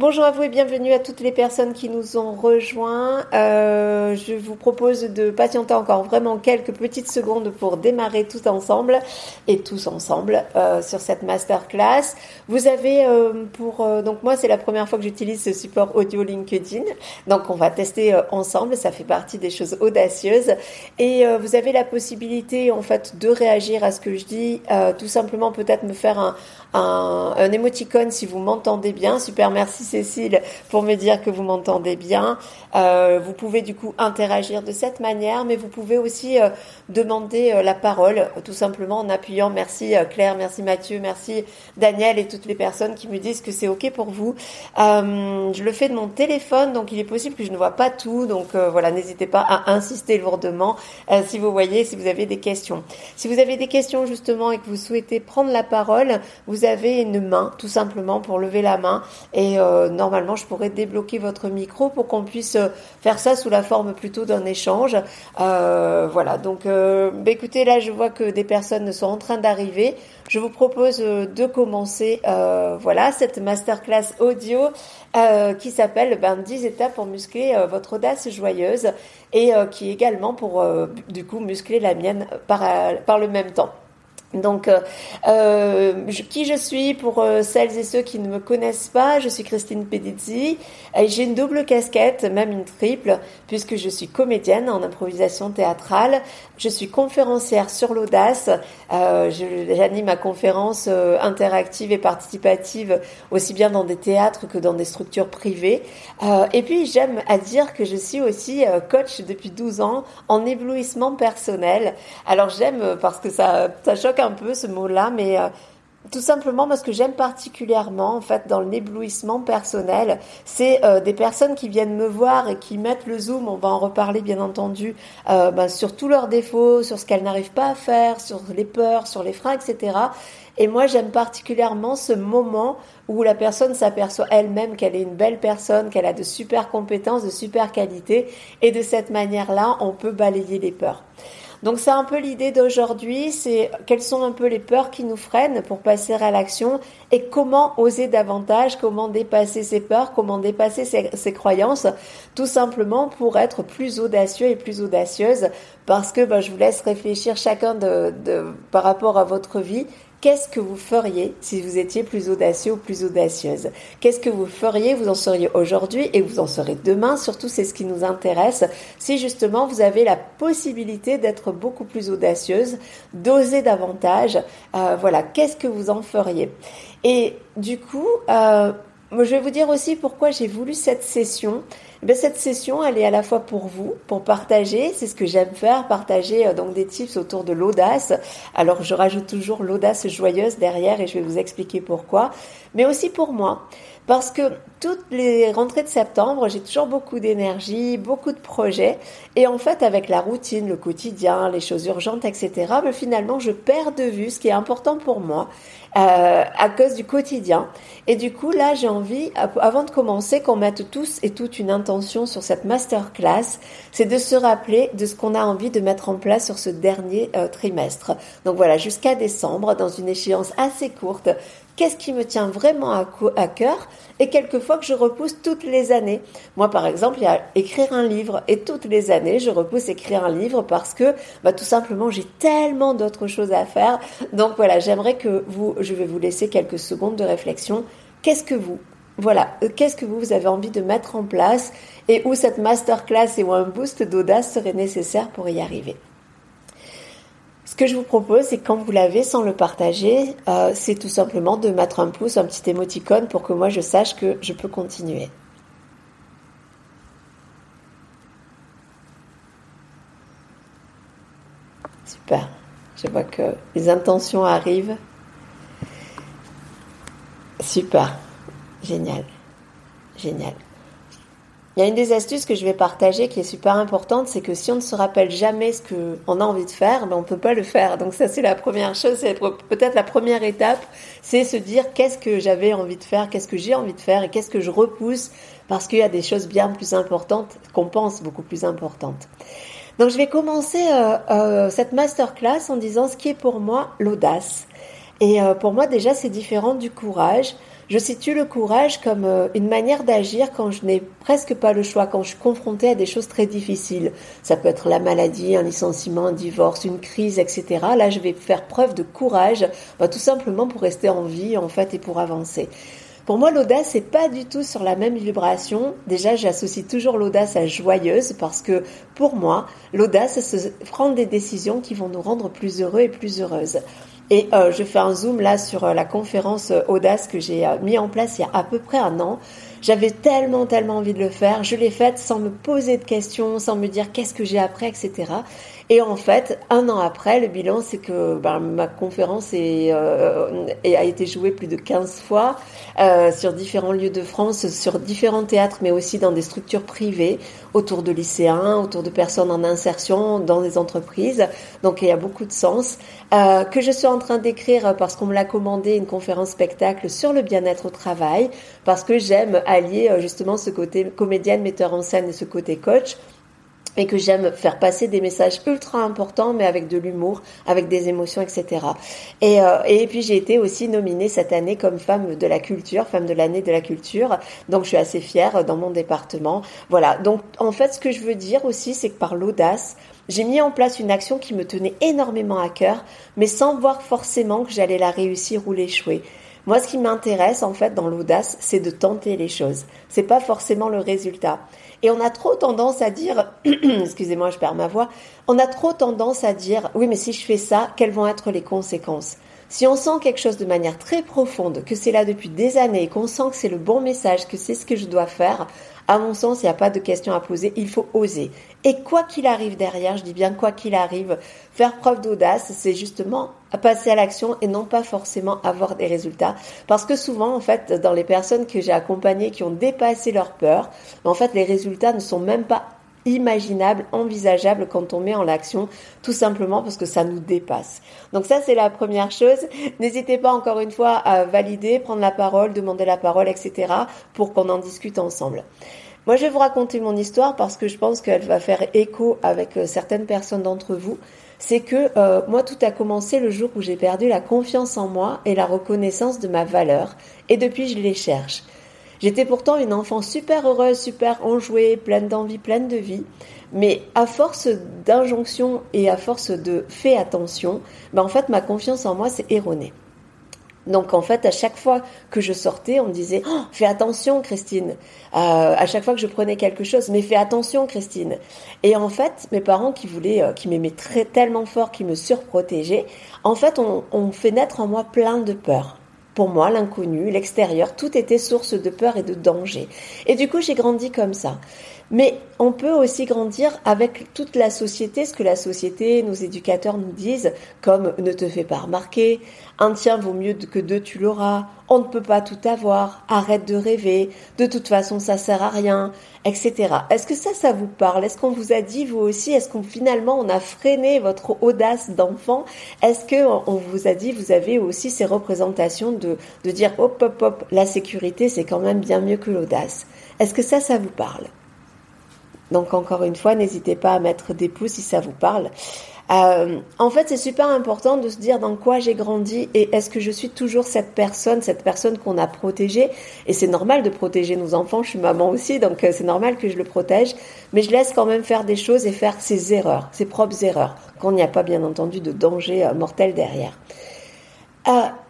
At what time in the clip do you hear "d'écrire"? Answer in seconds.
354.38-354.96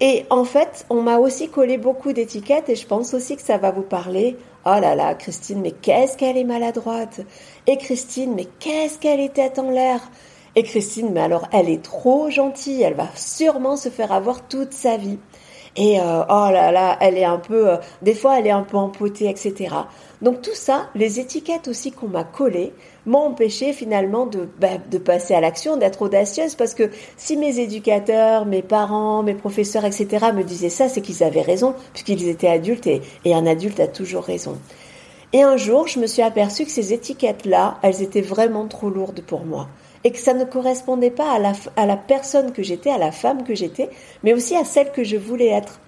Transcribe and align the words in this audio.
Et 0.01 0.27
en 0.31 0.45
fait, 0.45 0.87
on 0.91 1.03
m'a 1.03 1.19
aussi 1.19 1.49
collé 1.49 1.77
beaucoup 1.77 2.13
d'étiquettes 2.13 2.69
et 2.69 2.77
je 2.77 2.87
pense 2.87 3.15
aussi 3.15 3.37
que 3.37 3.43
ça 3.43 3.59
va 3.59 3.71
vous 3.71 3.83
parler. 3.83 4.37
Oh 4.65 4.79
là 4.81 4.95
là, 4.95 5.15
Christine, 5.15 5.61
mais 5.61 5.73
qu'est-ce 5.73 6.17
qu'elle 6.17 6.37
est 6.37 6.45
maladroite 6.45 7.21
Et 7.67 7.77
Christine, 7.77 8.35
mais 8.35 8.47
qu'est-ce 8.59 8.99
qu'elle 8.99 9.21
est 9.21 9.35
tête 9.35 9.59
en 9.59 9.71
l'air 9.71 10.01
Et 10.55 10.63
Christine, 10.63 11.11
mais 11.13 11.21
alors 11.21 11.49
elle 11.53 11.69
est 11.69 11.83
trop 11.83 12.31
gentille, 12.31 12.83
elle 12.83 12.95
va 12.95 13.09
sûrement 13.15 13.77
se 13.77 13.89
faire 13.89 14.13
avoir 14.13 14.47
toute 14.47 14.73
sa 14.73 14.97
vie. 14.97 15.19
Et 15.77 16.01
euh, 16.01 16.23
oh 16.29 16.49
là 16.51 16.73
là, 16.73 16.97
elle 17.01 17.17
est 17.17 17.25
un 17.25 17.39
peu, 17.39 17.71
euh, 17.71 17.77
des 18.03 18.15
fois 18.15 18.39
elle 18.39 18.47
est 18.47 18.53
un 18.53 18.63
peu 18.63 18.77
empotée, 18.77 19.29
etc. 19.29 19.75
Donc 20.21 20.43
tout 20.43 20.55
ça, 20.55 20.89
les 20.95 21.21
étiquettes 21.21 21.69
aussi 21.69 21.93
qu'on 21.93 22.09
m'a 22.09 22.25
collées, 22.25 22.73
m'ont 23.07 23.27
empêché 23.29 23.73
finalement 23.73 24.27
de, 24.27 24.49
bah, 24.59 24.79
de 24.91 24.99
passer 24.99 25.35
à 25.35 25.41
l'action, 25.41 25.77
d'être 25.77 26.03
audacieuse, 26.03 26.55
parce 26.55 26.75
que 26.75 26.91
si 27.17 27.37
mes 27.37 27.61
éducateurs, 27.61 28.47
mes 28.47 28.63
parents, 28.63 29.23
mes 29.23 29.35
professeurs, 29.35 29.85
etc. 29.85 30.27
me 30.35 30.43
disaient 30.43 30.69
ça, 30.69 30.89
c'est 30.89 31.01
qu'ils 31.01 31.23
avaient 31.23 31.41
raison, 31.41 31.75
puisqu'ils 31.93 32.29
étaient 32.29 32.49
adultes, 32.49 32.87
et, 32.87 33.01
et 33.25 33.35
un 33.35 33.47
adulte 33.47 33.81
a 33.81 33.87
toujours 33.87 34.25
raison. 34.25 34.59
Et 35.33 35.43
un 35.43 35.57
jour, 35.57 35.87
je 35.87 36.01
me 36.01 36.07
suis 36.07 36.23
aperçue 36.23 36.65
que 36.65 36.73
ces 36.73 36.93
étiquettes-là, 36.93 37.79
elles 37.83 38.03
étaient 38.03 38.21
vraiment 38.21 38.67
trop 38.67 38.91
lourdes 38.91 39.23
pour 39.23 39.45
moi. 39.45 39.69
Et 40.05 40.13
que 40.13 40.19
ça 40.19 40.35
ne 40.35 40.45
correspondait 40.45 41.11
pas 41.11 41.33
à 41.33 41.39
la, 41.39 41.53
à 41.77 41.87
la 41.87 41.97
personne 41.97 42.53
que 42.53 42.63
j'étais, 42.63 42.91
à 42.91 42.99
la 42.99 43.13
femme 43.13 43.45
que 43.45 43.55
j'étais, 43.55 43.91
mais 44.23 44.33
aussi 44.33 44.57
à 44.57 44.65
celle 44.65 44.93
que 44.93 45.05
je 45.05 45.17
voulais 45.17 45.49
être. 45.49 45.81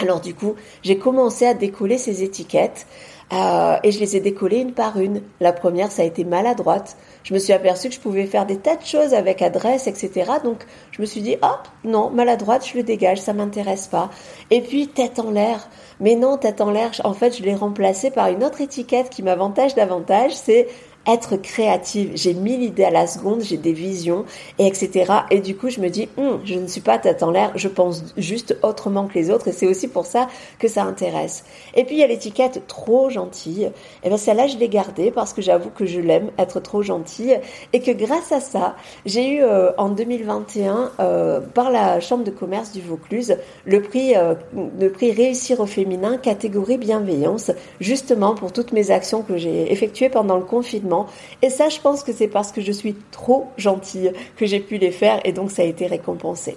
Alors 0.00 0.20
du 0.20 0.34
coup, 0.34 0.54
j'ai 0.82 0.98
commencé 0.98 1.46
à 1.46 1.54
décoller 1.54 1.98
ces 1.98 2.22
étiquettes 2.24 2.86
Euh, 3.32 3.78
et 3.82 3.90
je 3.90 4.00
les 4.00 4.16
ai 4.16 4.20
décollées 4.20 4.60
une 4.60 4.72
par 4.72 4.98
une. 4.98 5.22
La 5.40 5.52
première, 5.52 5.90
ça 5.90 6.02
a 6.02 6.04
été 6.04 6.24
maladroite. 6.24 6.96
Je 7.22 7.32
me 7.32 7.38
suis 7.38 7.52
aperçue 7.52 7.88
que 7.88 7.94
je 7.94 8.00
pouvais 8.00 8.26
faire 8.26 8.44
des 8.46 8.58
tas 8.58 8.76
de 8.76 8.84
choses 8.84 9.14
avec 9.14 9.40
adresse, 9.40 9.86
etc. 9.86 10.32
Donc, 10.44 10.64
je 10.92 11.00
me 11.00 11.06
suis 11.06 11.22
dit, 11.22 11.36
hop, 11.42 11.60
non, 11.84 12.10
maladroite, 12.10 12.66
je 12.66 12.76
le 12.76 12.82
dégage, 12.82 13.20
ça 13.20 13.32
m'intéresse 13.32 13.86
pas. 13.86 14.10
Et 14.50 14.60
puis, 14.60 14.88
tête 14.88 15.18
en 15.18 15.30
l'air. 15.30 15.68
Mais 16.00 16.16
non, 16.16 16.36
tête 16.36 16.60
en 16.60 16.70
l'air, 16.70 16.90
en 17.04 17.14
fait, 17.14 17.36
je 17.36 17.42
l'ai 17.42 17.54
remplacée 17.54 18.10
par 18.10 18.28
une 18.28 18.44
autre 18.44 18.60
étiquette 18.60 19.10
qui 19.10 19.22
m'avantage 19.22 19.74
davantage, 19.74 20.32
c'est 20.34 20.68
être 21.06 21.36
créative. 21.36 22.12
J'ai 22.14 22.34
mille 22.34 22.62
idées 22.62 22.84
à 22.84 22.90
la 22.90 23.06
seconde, 23.06 23.42
j'ai 23.42 23.56
des 23.56 23.72
visions, 23.72 24.24
et 24.58 24.66
etc. 24.66 25.12
Et 25.30 25.40
du 25.40 25.56
coup, 25.56 25.68
je 25.68 25.80
me 25.80 25.88
dis, 25.88 26.08
hum, 26.16 26.40
je 26.44 26.54
ne 26.54 26.66
suis 26.66 26.80
pas 26.80 26.98
tête 26.98 27.22
en 27.22 27.30
l'air, 27.30 27.52
je 27.54 27.68
pense 27.68 28.04
juste 28.16 28.56
autrement 28.62 29.06
que 29.06 29.14
les 29.14 29.30
autres, 29.30 29.48
et 29.48 29.52
c'est 29.52 29.66
aussi 29.66 29.88
pour 29.88 30.06
ça 30.06 30.28
que 30.58 30.68
ça 30.68 30.84
intéresse. 30.84 31.44
Et 31.74 31.84
puis, 31.84 31.96
il 31.96 31.98
y 32.00 32.04
a 32.04 32.06
l'étiquette 32.06 32.66
trop 32.66 33.10
gentille. 33.10 33.64
Et 33.64 33.70
eh 34.04 34.08
bien, 34.08 34.16
celle-là, 34.16 34.46
je 34.46 34.56
l'ai 34.56 34.68
gardée 34.68 35.10
parce 35.10 35.32
que 35.32 35.42
j'avoue 35.42 35.70
que 35.70 35.84
je 35.84 36.00
l'aime, 36.00 36.30
être 36.38 36.60
trop 36.60 36.82
gentille, 36.82 37.38
et 37.72 37.80
que 37.80 37.90
grâce 37.90 38.32
à 38.32 38.40
ça, 38.40 38.76
j'ai 39.04 39.28
eu 39.28 39.42
euh, 39.42 39.72
en 39.76 39.90
2021, 39.90 40.92
euh, 41.00 41.40
par 41.40 41.70
la 41.70 42.00
Chambre 42.00 42.24
de 42.24 42.30
commerce 42.30 42.72
du 42.72 42.80
Vaucluse, 42.80 43.36
le 43.64 43.82
prix, 43.82 44.16
euh, 44.16 44.34
le 44.80 44.90
prix 44.90 45.12
Réussir 45.12 45.60
au 45.60 45.66
féminin, 45.66 46.16
catégorie 46.16 46.78
bienveillance, 46.78 47.50
justement 47.80 48.34
pour 48.34 48.52
toutes 48.52 48.72
mes 48.72 48.90
actions 48.90 49.22
que 49.22 49.36
j'ai 49.36 49.70
effectuées 49.70 50.08
pendant 50.08 50.36
le 50.36 50.44
confinement 50.44 50.93
et 51.42 51.50
ça, 51.50 51.68
je 51.68 51.80
pense 51.80 52.02
que 52.02 52.12
c'est 52.12 52.28
parce 52.28 52.52
que 52.52 52.60
je 52.60 52.72
suis 52.72 52.94
trop 53.10 53.46
gentille 53.56 54.12
que 54.36 54.46
j'ai 54.46 54.60
pu 54.60 54.78
les 54.78 54.90
faire 54.90 55.20
et 55.24 55.32
donc 55.32 55.50
ça 55.50 55.62
a 55.62 55.66
été 55.66 55.86
récompensé. 55.86 56.56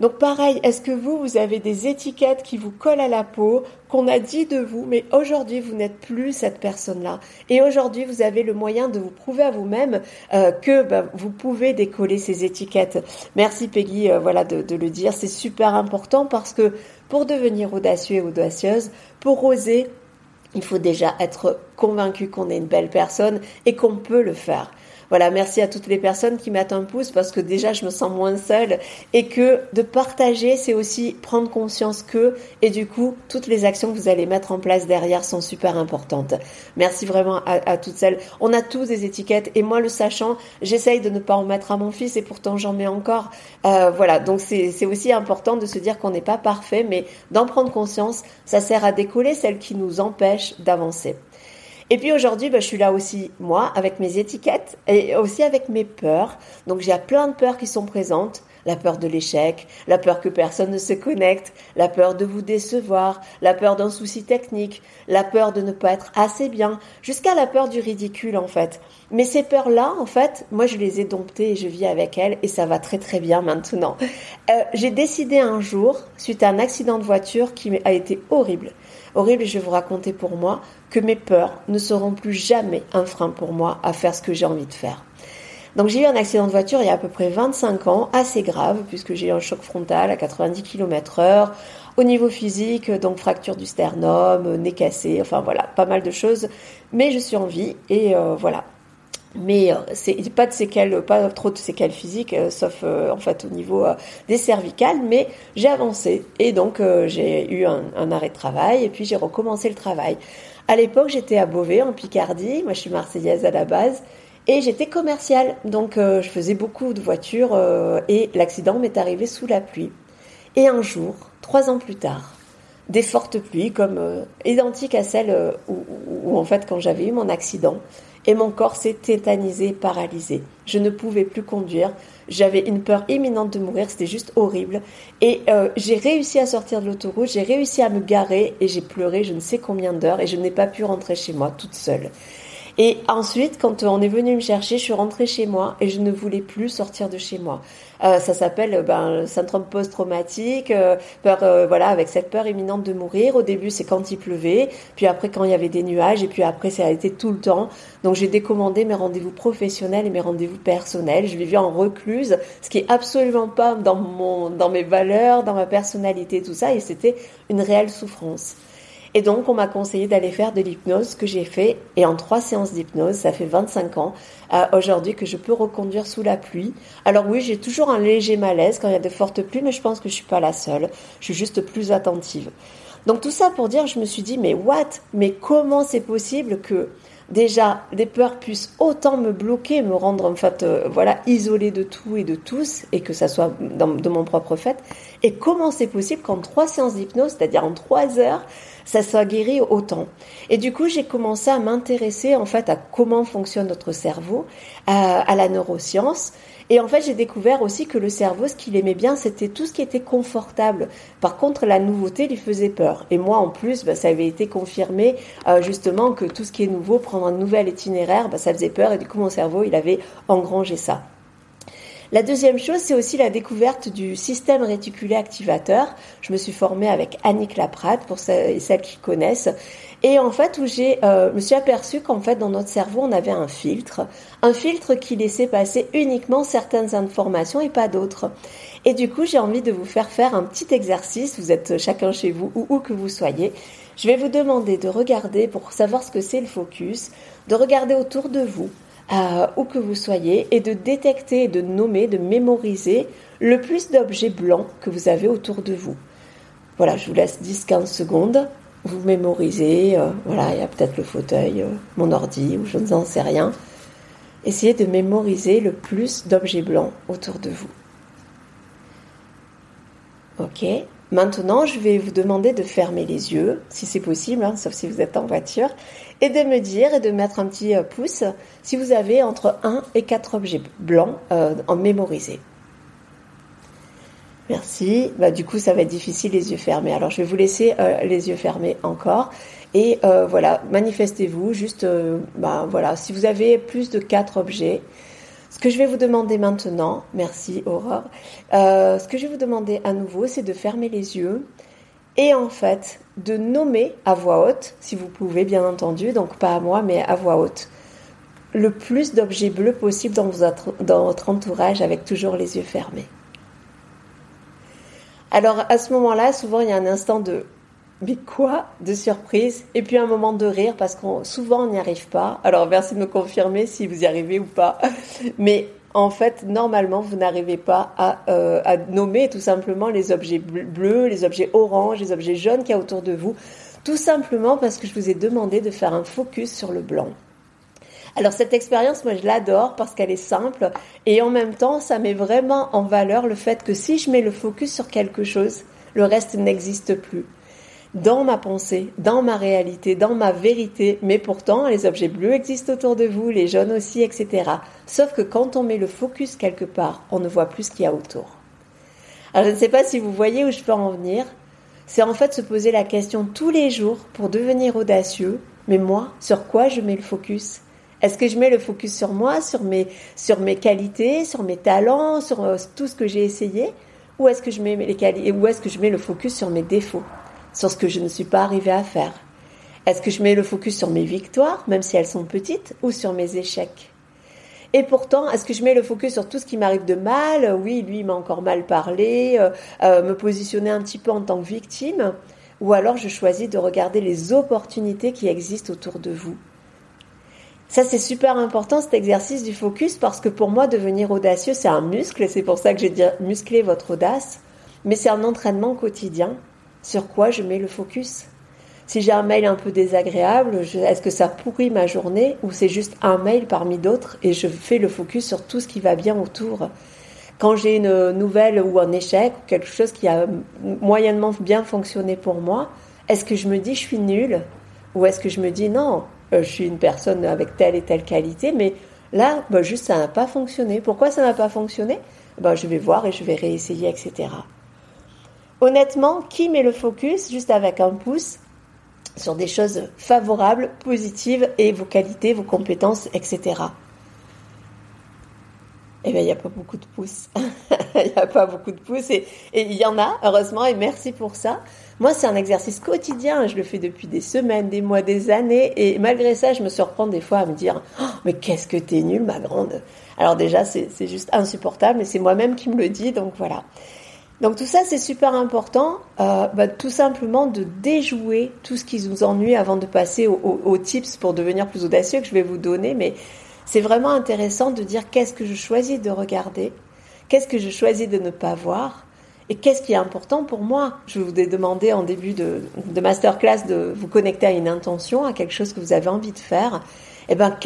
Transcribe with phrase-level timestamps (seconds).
[0.00, 3.64] Donc pareil, est-ce que vous, vous avez des étiquettes qui vous collent à la peau,
[3.90, 7.20] qu'on a dit de vous, mais aujourd'hui, vous n'êtes plus cette personne-là.
[7.50, 10.00] Et aujourd'hui, vous avez le moyen de vous prouver à vous-même
[10.32, 13.04] euh, que bah, vous pouvez décoller ces étiquettes.
[13.36, 15.12] Merci Peggy euh, voilà, de, de le dire.
[15.12, 16.72] C'est super important parce que
[17.10, 18.90] pour devenir audacieux et audacieuse,
[19.20, 19.86] pour oser,
[20.54, 24.70] il faut déjà être convaincu qu'on est une belle personne et qu'on peut le faire.
[25.10, 27.90] Voilà, merci à toutes les personnes qui mettent un pouce parce que déjà je me
[27.90, 28.78] sens moins seule
[29.12, 33.92] et que de partager, c'est aussi prendre conscience que et du coup toutes les actions
[33.92, 36.34] que vous allez mettre en place derrière sont super importantes.
[36.76, 38.18] Merci vraiment à, toutes celles.
[38.40, 41.72] On a tous des étiquettes et moi le sachant, j'essaye de ne pas en mettre
[41.72, 43.30] à mon fils et pourtant j'en mets encore.
[43.66, 47.46] Euh, voilà, donc c'est aussi important de se dire qu'on n'est pas parfait, mais d'en
[47.46, 51.16] prendre conscience, ça sert à décoller celles qui nous empêchent d'avancer.
[51.92, 55.68] Et puis aujourd'hui, bah, je suis là aussi, moi, avec mes étiquettes et aussi avec
[55.68, 56.38] mes peurs.
[56.68, 58.44] Donc j'ai plein de peurs qui sont présentes.
[58.66, 62.42] La peur de l'échec, la peur que personne ne se connecte, la peur de vous
[62.42, 67.34] décevoir, la peur d'un souci technique, la peur de ne pas être assez bien, jusqu'à
[67.34, 68.82] la peur du ridicule en fait.
[69.10, 72.36] Mais ces peurs-là, en fait, moi je les ai domptées et je vis avec elles
[72.42, 73.96] et ça va très très bien maintenant.
[74.50, 78.72] Euh, j'ai décidé un jour, suite à un accident de voiture qui a été horrible,
[79.14, 83.04] horrible, je vais vous raconter pour moi, que mes peurs ne seront plus jamais un
[83.04, 85.04] frein pour moi à faire ce que j'ai envie de faire.
[85.76, 88.08] Donc j'ai eu un accident de voiture il y a à peu près 25 ans,
[88.12, 91.52] assez grave, puisque j'ai eu un choc frontal à 90 km heure,
[91.96, 96.48] au niveau physique, donc fracture du sternum, nez cassé, enfin voilà, pas mal de choses.
[96.92, 98.64] Mais je suis en vie et euh, voilà.
[99.34, 103.44] Mais euh, c'est pas de séquelles, pas trop de séquelles physiques, euh, sauf en fait
[103.44, 103.86] au niveau
[104.28, 105.00] des cervicales.
[105.02, 109.68] Mais j'ai avancé et donc j'ai eu un, arrêt de travail et puis j'ai recommencé
[109.68, 110.16] le travail.
[110.68, 112.62] À l'époque, j'étais à Beauvais, en Picardie.
[112.62, 114.02] Moi, je suis marseillaise à la base.
[114.46, 119.26] Et j'étais commerciale, donc euh, je faisais beaucoup de voitures euh, et l'accident m'est arrivé
[119.26, 119.92] sous la pluie.
[120.56, 122.34] Et un jour, trois ans plus tard,
[122.88, 127.28] des fortes pluies comme euh, identiques à celles où, en fait quand j'avais eu mon
[127.28, 127.76] accident
[128.26, 130.42] et mon corps s'est tétanisé, paralysé.
[130.66, 131.92] Je ne pouvais plus conduire,
[132.28, 134.82] j'avais une peur imminente de mourir, c'était juste horrible.
[135.20, 135.40] Et
[135.76, 139.32] j'ai réussi à sortir de l'autoroute, j'ai réussi à me garer et j'ai pleuré je
[139.32, 142.10] ne sais combien d'heures et je n'ai pas pu rentrer chez moi toute seule.
[142.78, 146.00] Et ensuite, quand on est venu me chercher, je suis rentrée chez moi et je
[146.00, 147.60] ne voulais plus sortir de chez moi.
[148.02, 152.92] Euh, ça s'appelle euh, ben, syndrome post-traumatique, euh, peur, voilà, avec cette peur imminente de
[152.92, 153.36] mourir.
[153.36, 156.28] Au début, c'est quand il pleuvait, puis après quand il y avait des nuages, et
[156.28, 157.68] puis après, ça a été tout le temps.
[158.02, 161.26] Donc, j'ai décommandé mes rendez-vous professionnels et mes rendez-vous personnels.
[161.26, 165.54] Je vivais en recluse, ce qui est absolument pas dans mon, dans mes valeurs, dans
[165.54, 167.16] ma personnalité, tout ça, et c'était
[167.50, 168.56] une réelle souffrance.
[169.14, 171.76] Et donc, on m'a conseillé d'aller faire de l'hypnose, que j'ai fait.
[171.96, 174.14] Et en trois séances d'hypnose, ça fait 25 ans
[174.52, 176.72] euh, aujourd'hui que je peux reconduire sous la pluie.
[177.04, 179.72] Alors oui, j'ai toujours un léger malaise quand il y a de fortes pluies, mais
[179.72, 180.90] je pense que je suis pas la seule.
[181.18, 182.50] Je suis juste plus attentive.
[183.06, 184.90] Donc tout ça pour dire, je me suis dit, mais what?
[185.12, 186.90] Mais comment c'est possible que
[187.30, 191.82] déjà les peurs puissent autant me bloquer, me rendre en fait euh, voilà isolée de
[191.82, 194.76] tout et de tous, et que ça soit de mon propre fait
[195.22, 198.44] Et comment c'est possible qu'en trois séances d'hypnose, c'est-à-dire en trois heures,
[198.84, 200.06] ça soit guéri autant?
[200.48, 204.46] Et du coup, j'ai commencé à m'intéresser en fait à comment fonctionne notre cerveau,
[204.86, 206.32] à la neuroscience.
[206.72, 209.66] Et en fait, j'ai découvert aussi que le cerveau, ce qu'il aimait bien, c'était tout
[209.66, 210.88] ce qui était confortable.
[211.20, 213.06] Par contre, la nouveauté lui faisait peur.
[213.10, 215.16] Et moi, en plus, bah, ça avait été confirmé
[215.48, 218.70] euh, justement que tout ce qui est nouveau, prendre un nouvel itinéraire, bah, ça faisait
[218.70, 218.92] peur.
[218.92, 219.98] Et du coup, mon cerveau, il avait
[220.28, 221.02] engrangé ça.
[222.12, 225.94] La deuxième chose, c'est aussi la découverte du système réticulé activateur.
[226.22, 229.48] Je me suis formée avec Annick Laprade, pour celles qui connaissent.
[230.02, 233.12] Et en fait, où j'ai, euh, me suis aperçue qu'en fait, dans notre cerveau, on
[233.12, 234.08] avait un filtre.
[234.42, 238.32] Un filtre qui laissait passer uniquement certaines informations et pas d'autres.
[238.84, 241.38] Et du coup, j'ai envie de vous faire faire un petit exercice.
[241.38, 243.52] Vous êtes chacun chez vous ou où que vous soyez.
[243.96, 247.12] Je vais vous demander de regarder pour savoir ce que c'est le focus,
[247.46, 248.70] de regarder autour de vous,
[249.56, 253.06] où que vous soyez, et de détecter, de nommer, de mémoriser
[253.40, 255.96] le plus d'objets blancs que vous avez autour de vous.
[256.76, 258.48] Voilà, je vous laisse 10-15 secondes.
[258.84, 262.78] Vous mémorisez, euh, voilà, il y a peut-être le fauteuil, euh, mon ordi, ou je
[262.78, 263.52] ne sais rien.
[264.44, 267.68] Essayez de mémoriser le plus d'objets blancs autour de vous.
[270.38, 270.64] Ok.
[271.12, 274.88] Maintenant, je vais vous demander de fermer les yeux, si c'est possible, hein, sauf si
[274.88, 275.68] vous êtes en voiture,
[276.20, 278.24] et de me dire et de mettre un petit euh, pouce
[278.62, 282.40] si vous avez entre 1 et 4 objets blancs euh, en mémorisé.
[284.48, 285.12] Merci.
[285.18, 286.92] Bah, du coup, ça va être difficile les yeux fermés.
[286.92, 289.30] Alors, je vais vous laisser euh, les yeux fermés encore.
[289.74, 291.52] Et voilà, manifestez-vous.
[291.52, 291.86] Juste,
[292.34, 294.82] bah, voilà, si vous avez plus de 4 objets,
[295.50, 298.04] ce que je vais vous demander maintenant, merci Aurore,
[298.54, 301.44] euh, ce que je vais vous demander à nouveau, c'est de fermer les yeux
[302.16, 306.54] et en fait de nommer à voix haute, si vous pouvez bien entendu, donc pas
[306.54, 307.68] à moi mais à voix haute,
[308.52, 310.30] le plus d'objets bleus possible dans,
[310.80, 313.06] dans votre entourage avec toujours les yeux fermés.
[315.30, 317.44] Alors à ce moment-là, souvent il y a un instant de
[318.02, 321.78] mais quoi de surprise et puis un moment de rire parce qu'on souvent on n'y
[321.78, 322.40] arrive pas.
[322.44, 324.78] Alors merci de me confirmer si vous y arrivez ou pas.
[325.38, 331.08] Mais en fait, normalement, vous n'arrivez pas à, euh, nommer tout simplement les objets bleus,
[331.08, 333.34] les objets oranges, les objets jaunes qu'il y a autour de vous,
[333.82, 337.08] tout simplement parce que je vous ai demandé de faire un focus sur le blanc.
[338.16, 340.70] Alors cette expérience, moi je l'adore parce qu'elle est simple
[341.06, 344.20] et en même temps, ça met vraiment en valeur le fait que si je mets
[344.20, 345.62] le focus sur quelque chose,
[345.94, 347.24] le reste n'existe plus
[347.94, 352.72] dans ma pensée, dans ma réalité, dans ma vérité, mais pourtant les objets bleus existent
[352.72, 354.50] autour de vous, les jaunes aussi, etc.
[354.86, 357.84] Sauf que quand on met le focus quelque part, on ne voit plus ce qu'il
[357.84, 358.36] y a autour.
[359.34, 361.24] Alors je ne sais pas si vous voyez où je peux en venir,
[361.86, 366.12] c'est en fait se poser la question tous les jours pour devenir audacieux, mais moi,
[366.20, 367.60] sur quoi je mets le focus?
[368.02, 371.56] Est-ce que je mets le focus sur moi, sur mes, sur mes qualités, sur mes
[371.56, 373.74] talents, sur euh, tout ce que j'ai essayé?
[374.18, 377.02] Ou est-ce que ou est-ce que je mets le focus sur mes défauts?
[377.52, 379.12] Sur ce que je ne suis pas arrivé à faire
[379.86, 382.90] Est-ce que je mets le focus sur mes victoires, même si elles sont petites, ou
[382.90, 383.90] sur mes échecs?
[384.72, 387.58] Et pourtant, est-ce que je mets le focus sur tout ce qui m'arrive de mal?
[387.60, 389.50] Oui, lui, m'a encore mal parlé, euh,
[389.82, 392.12] euh, me positionner un petit peu en tant que victime.
[392.60, 396.36] Ou alors, je choisis de regarder les opportunités qui existent autour de vous.
[397.66, 401.68] Ça, c'est super important, cet exercice du focus, parce que pour moi, devenir audacieux, c'est
[401.68, 404.40] un muscle, et c'est pour ça que j'ai dit muscler votre audace,
[404.84, 406.36] mais c'est un entraînement quotidien
[406.82, 408.26] sur quoi je mets le focus?
[408.86, 412.68] Si j'ai un mail un peu désagréable, est-ce que ça pourrit ma journée ou c'est
[412.68, 415.94] juste un mail parmi d'autres et je fais le focus sur tout ce qui va
[415.94, 416.70] bien autour?
[417.38, 420.26] Quand j'ai une nouvelle ou un échec ou quelque chose qui a
[420.62, 422.68] moyennement bien fonctionné pour moi,
[423.08, 424.42] est-ce que je me dis je suis nulle?
[424.94, 427.82] Ou est-ce que je me dis non, euh, je suis une personne avec telle et
[427.82, 428.74] telle qualité, mais
[429.12, 430.80] là, bah, juste ça n'a pas fonctionné.
[430.80, 431.98] Pourquoi ça n'a pas fonctionné?
[432.40, 434.28] Bah, Je vais voir et je vais réessayer, etc.
[435.60, 438.38] Honnêtement, qui met le focus juste avec un pouce
[439.16, 443.62] sur des choses favorables, positives et vos qualités, vos compétences, etc.
[446.04, 447.28] Eh bien, il n'y a pas beaucoup de pouces.
[447.94, 449.10] Il n'y a pas beaucoup de pouces.
[449.10, 451.60] Et il y en a, heureusement, et merci pour ça.
[451.98, 453.46] Moi, c'est un exercice quotidien.
[453.46, 455.72] Je le fais depuis des semaines, des mois, des années.
[455.76, 458.78] Et malgré ça, je me surprends des fois à me dire oh, Mais qu'est-ce que
[458.78, 459.82] t'es nulle, ma grande
[460.16, 461.98] Alors, déjà, c'est juste insupportable.
[461.98, 463.12] Mais c'est moi-même qui me le dis.
[463.12, 463.64] Donc, voilà.
[464.40, 468.98] Donc tout ça, c'est super important, euh, bah, tout simplement de déjouer tout ce qui
[469.06, 472.56] vous ennuie avant de passer aux, tips pour devenir plus audacieux que je vais vous
[472.56, 472.94] donner.
[472.94, 473.14] Mais
[473.66, 476.72] c'est vraiment intéressant de dire qu'est-ce que je choisis de regarder,
[477.28, 479.04] qu'est-ce que je choisis de ne pas voir,
[479.50, 480.94] et qu'est-ce qui est important pour moi.
[481.06, 485.24] Je vous ai demandé en début de, de masterclass de vous connecter à une intention,
[485.26, 486.82] à quelque chose que vous avez envie de faire
[487.30, 487.56] eh ben,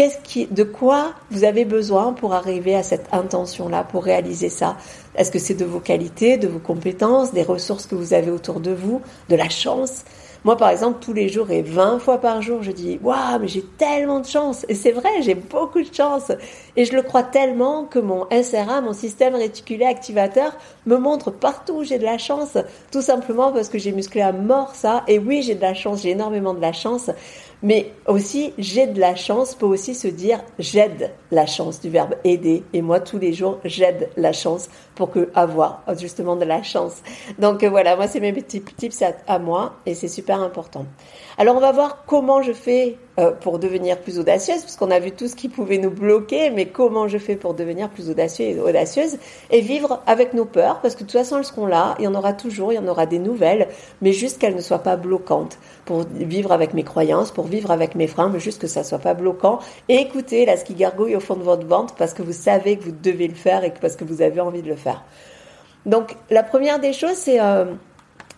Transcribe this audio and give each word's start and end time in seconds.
de 0.51 0.63
quoi 0.63 1.15
vous 1.31 1.45
avez 1.45 1.65
besoin 1.65 2.13
pour 2.13 2.35
arriver 2.35 2.75
à 2.75 2.83
cette 2.83 3.07
intention-là, 3.13 3.83
pour 3.83 4.05
réaliser 4.05 4.51
ça? 4.51 4.77
Est-ce 5.17 5.31
que 5.31 5.39
c'est 5.39 5.55
de 5.55 5.65
vos 5.65 5.81
qualités, 5.81 6.37
de 6.37 6.47
vos 6.47 6.59
compétences, 6.59 7.33
des 7.33 7.43
ressources 7.43 7.87
que 7.87 7.95
vous 7.95 8.13
avez 8.13 8.31
autour 8.31 8.61
de 8.61 8.73
vous, 8.73 9.01
de 9.31 9.37
la 9.37 9.49
chance? 9.49 10.05
Moi, 10.45 10.59
par 10.59 10.69
exemple, 10.69 10.99
tous 11.01 11.15
les 11.15 11.31
jours 11.31 11.51
et 11.51 11.63
20 11.63 12.01
fois 12.01 12.19
par 12.19 12.43
jour, 12.43 12.63
je 12.63 12.71
dis 12.71 13.01
Waouh, 13.03 13.39
mais 13.41 13.49
j'ai 13.49 13.63
tellement 13.79 14.21
de 14.21 14.27
chance 14.27 14.67
Et 14.69 14.75
c'est 14.75 14.93
vrai, 14.93 15.23
j'ai 15.23 15.35
beaucoup 15.35 15.81
de 15.81 15.95
chance 15.95 16.31
Et 16.77 16.85
je 16.85 16.95
le 16.95 17.01
crois 17.01 17.23
tellement 17.23 17.87
que 17.87 17.99
mon 17.99 18.27
SRA, 18.31 18.83
mon 18.83 18.93
système 18.93 19.35
réticulé 19.35 19.87
activateur, 19.87 20.55
me 20.85 20.99
montre 20.99 21.31
partout 21.31 21.77
où 21.77 21.85
j'ai 21.85 21.99
de 21.99 22.05
la 22.05 22.19
chance, 22.19 22.59
tout 22.93 23.01
simplement 23.01 23.53
parce 23.53 23.71
que 23.71 23.79
j'ai 23.79 23.93
musclé 23.93 24.21
à 24.21 24.33
mort 24.33 24.75
ça. 24.75 25.03
Et 25.09 25.19
oui, 25.19 25.41
j'ai 25.41 25.55
de 25.55 25.63
la 25.63 25.73
chance, 25.73 26.03
j'ai 26.03 26.11
énormément 26.11 26.53
de 26.53 26.61
la 26.61 26.75
chance. 26.75 27.09
Mais 27.65 27.93
aussi, 28.07 28.53
j'ai 28.59 28.87
de 28.87 29.01
la 29.01 29.17
chance 29.17 29.55
peut 29.55 29.65
aussi 29.65 29.95
se 29.95 30.07
dire 30.07 30.45
j'aide 30.59 31.13
la 31.31 31.47
chance 31.47 31.81
du 31.81 31.89
verbe 31.89 32.15
aider. 32.23 32.63
Et 32.75 32.83
moi, 32.83 33.01
tous 33.01 33.19
les 33.19 33.33
jours, 33.33 33.59
j'aide 33.65 34.11
la 34.19 34.35
chance 34.35 34.69
pour 34.95 35.11
que 35.11 35.31
avoir 35.35 35.83
justement 35.99 36.37
de 36.37 36.45
la 36.45 36.63
chance. 36.63 37.03
Donc 37.39 37.65
voilà, 37.65 37.97
moi, 37.97 38.07
c'est 38.07 38.21
mes 38.21 38.33
petits 38.33 38.63
tips 38.63 39.03
à 39.27 39.39
moi 39.39 39.75
et 39.87 39.95
c'est 39.95 40.09
super 40.09 40.41
important. 40.41 40.87
Alors 41.37 41.57
on 41.57 41.61
va 41.61 41.73
voir 41.73 42.05
comment 42.07 42.43
je 42.43 42.53
fais 42.53 42.97
euh, 43.19 43.31
pour 43.31 43.61
devenir 43.61 44.01
plus 44.01 44.19
audacieuse, 44.19 44.63
parce 44.63 44.77
qu'on 44.77 44.91
a 44.91 44.99
vu 44.99 45.13
tout 45.13 45.29
ce 45.29 45.37
qui 45.37 45.49
pouvait 45.49 45.79
nous 45.79 45.91
bloquer, 45.91 46.51
mais 46.51 46.67
comment 46.67 47.07
je 47.07 47.19
fais 47.19 47.37
pour 47.37 47.55
devenir 47.55 47.89
plus 47.89 48.11
audacieuse 48.11 48.57
et 48.57 48.61
audacieuse 48.61 49.19
et 49.51 49.61
vivre 49.61 50.01
avec 50.07 50.33
nos 50.33 50.45
peurs, 50.45 50.81
parce 50.81 50.95
que 50.95 51.01
de 51.01 51.05
toute 51.05 51.19
façon 51.19 51.39
elles 51.39 51.45
seront 51.45 51.67
là, 51.67 51.95
il 52.01 52.05
y 52.05 52.09
en 52.09 52.15
aura 52.15 52.33
toujours, 52.33 52.73
il 52.73 52.77
y 52.77 52.79
en 52.79 52.89
aura 52.89 53.07
des 53.07 53.19
nouvelles, 53.21 53.69
mais 54.01 54.13
juste 54.13 54.39
qu'elles 54.41 54.57
ne 54.57 54.61
soient 54.61 54.81
pas 54.81 54.97
bloquantes 54.97 55.59
pour 55.85 56.05
vivre 56.13 56.51
avec 56.51 56.75
mes 56.75 56.83
croyances, 56.83 57.31
pour 57.31 57.47
vivre 57.47 57.71
avec 57.71 57.95
mes 57.95 58.07
freins, 58.07 58.31
mais 58.31 58.41
juste 58.41 58.61
que 58.61 58.67
ça 58.67 58.83
soit 58.83 58.99
pas 58.99 59.15
bloquant. 59.15 59.59
Et 59.89 59.97
écoutez 59.97 60.45
là 60.47 60.57
ce 60.57 60.65
qui 60.65 60.75
gargouille 60.75 61.15
au 61.15 61.21
fond 61.21 61.37
de 61.37 61.43
votre 61.43 61.67
ventre 61.67 61.95
parce 61.95 62.15
que 62.15 62.23
vous 62.23 62.33
savez 62.33 62.79
que 62.79 62.85
vous 62.85 62.95
devez 63.03 63.29
le 63.29 63.35
faire 63.35 63.65
et 63.65 63.73
parce 63.81 63.97
que 63.97 64.05
vous 64.05 64.23
avez 64.23 64.41
envie 64.41 64.63
de 64.63 64.69
le 64.69 64.77
faire. 64.77 64.84
Donc 65.87 66.17
la 66.31 66.43
première 66.43 66.81
des 66.81 66.93
choses 66.93 67.17
c'est 67.17 67.41
euh, 67.41 67.67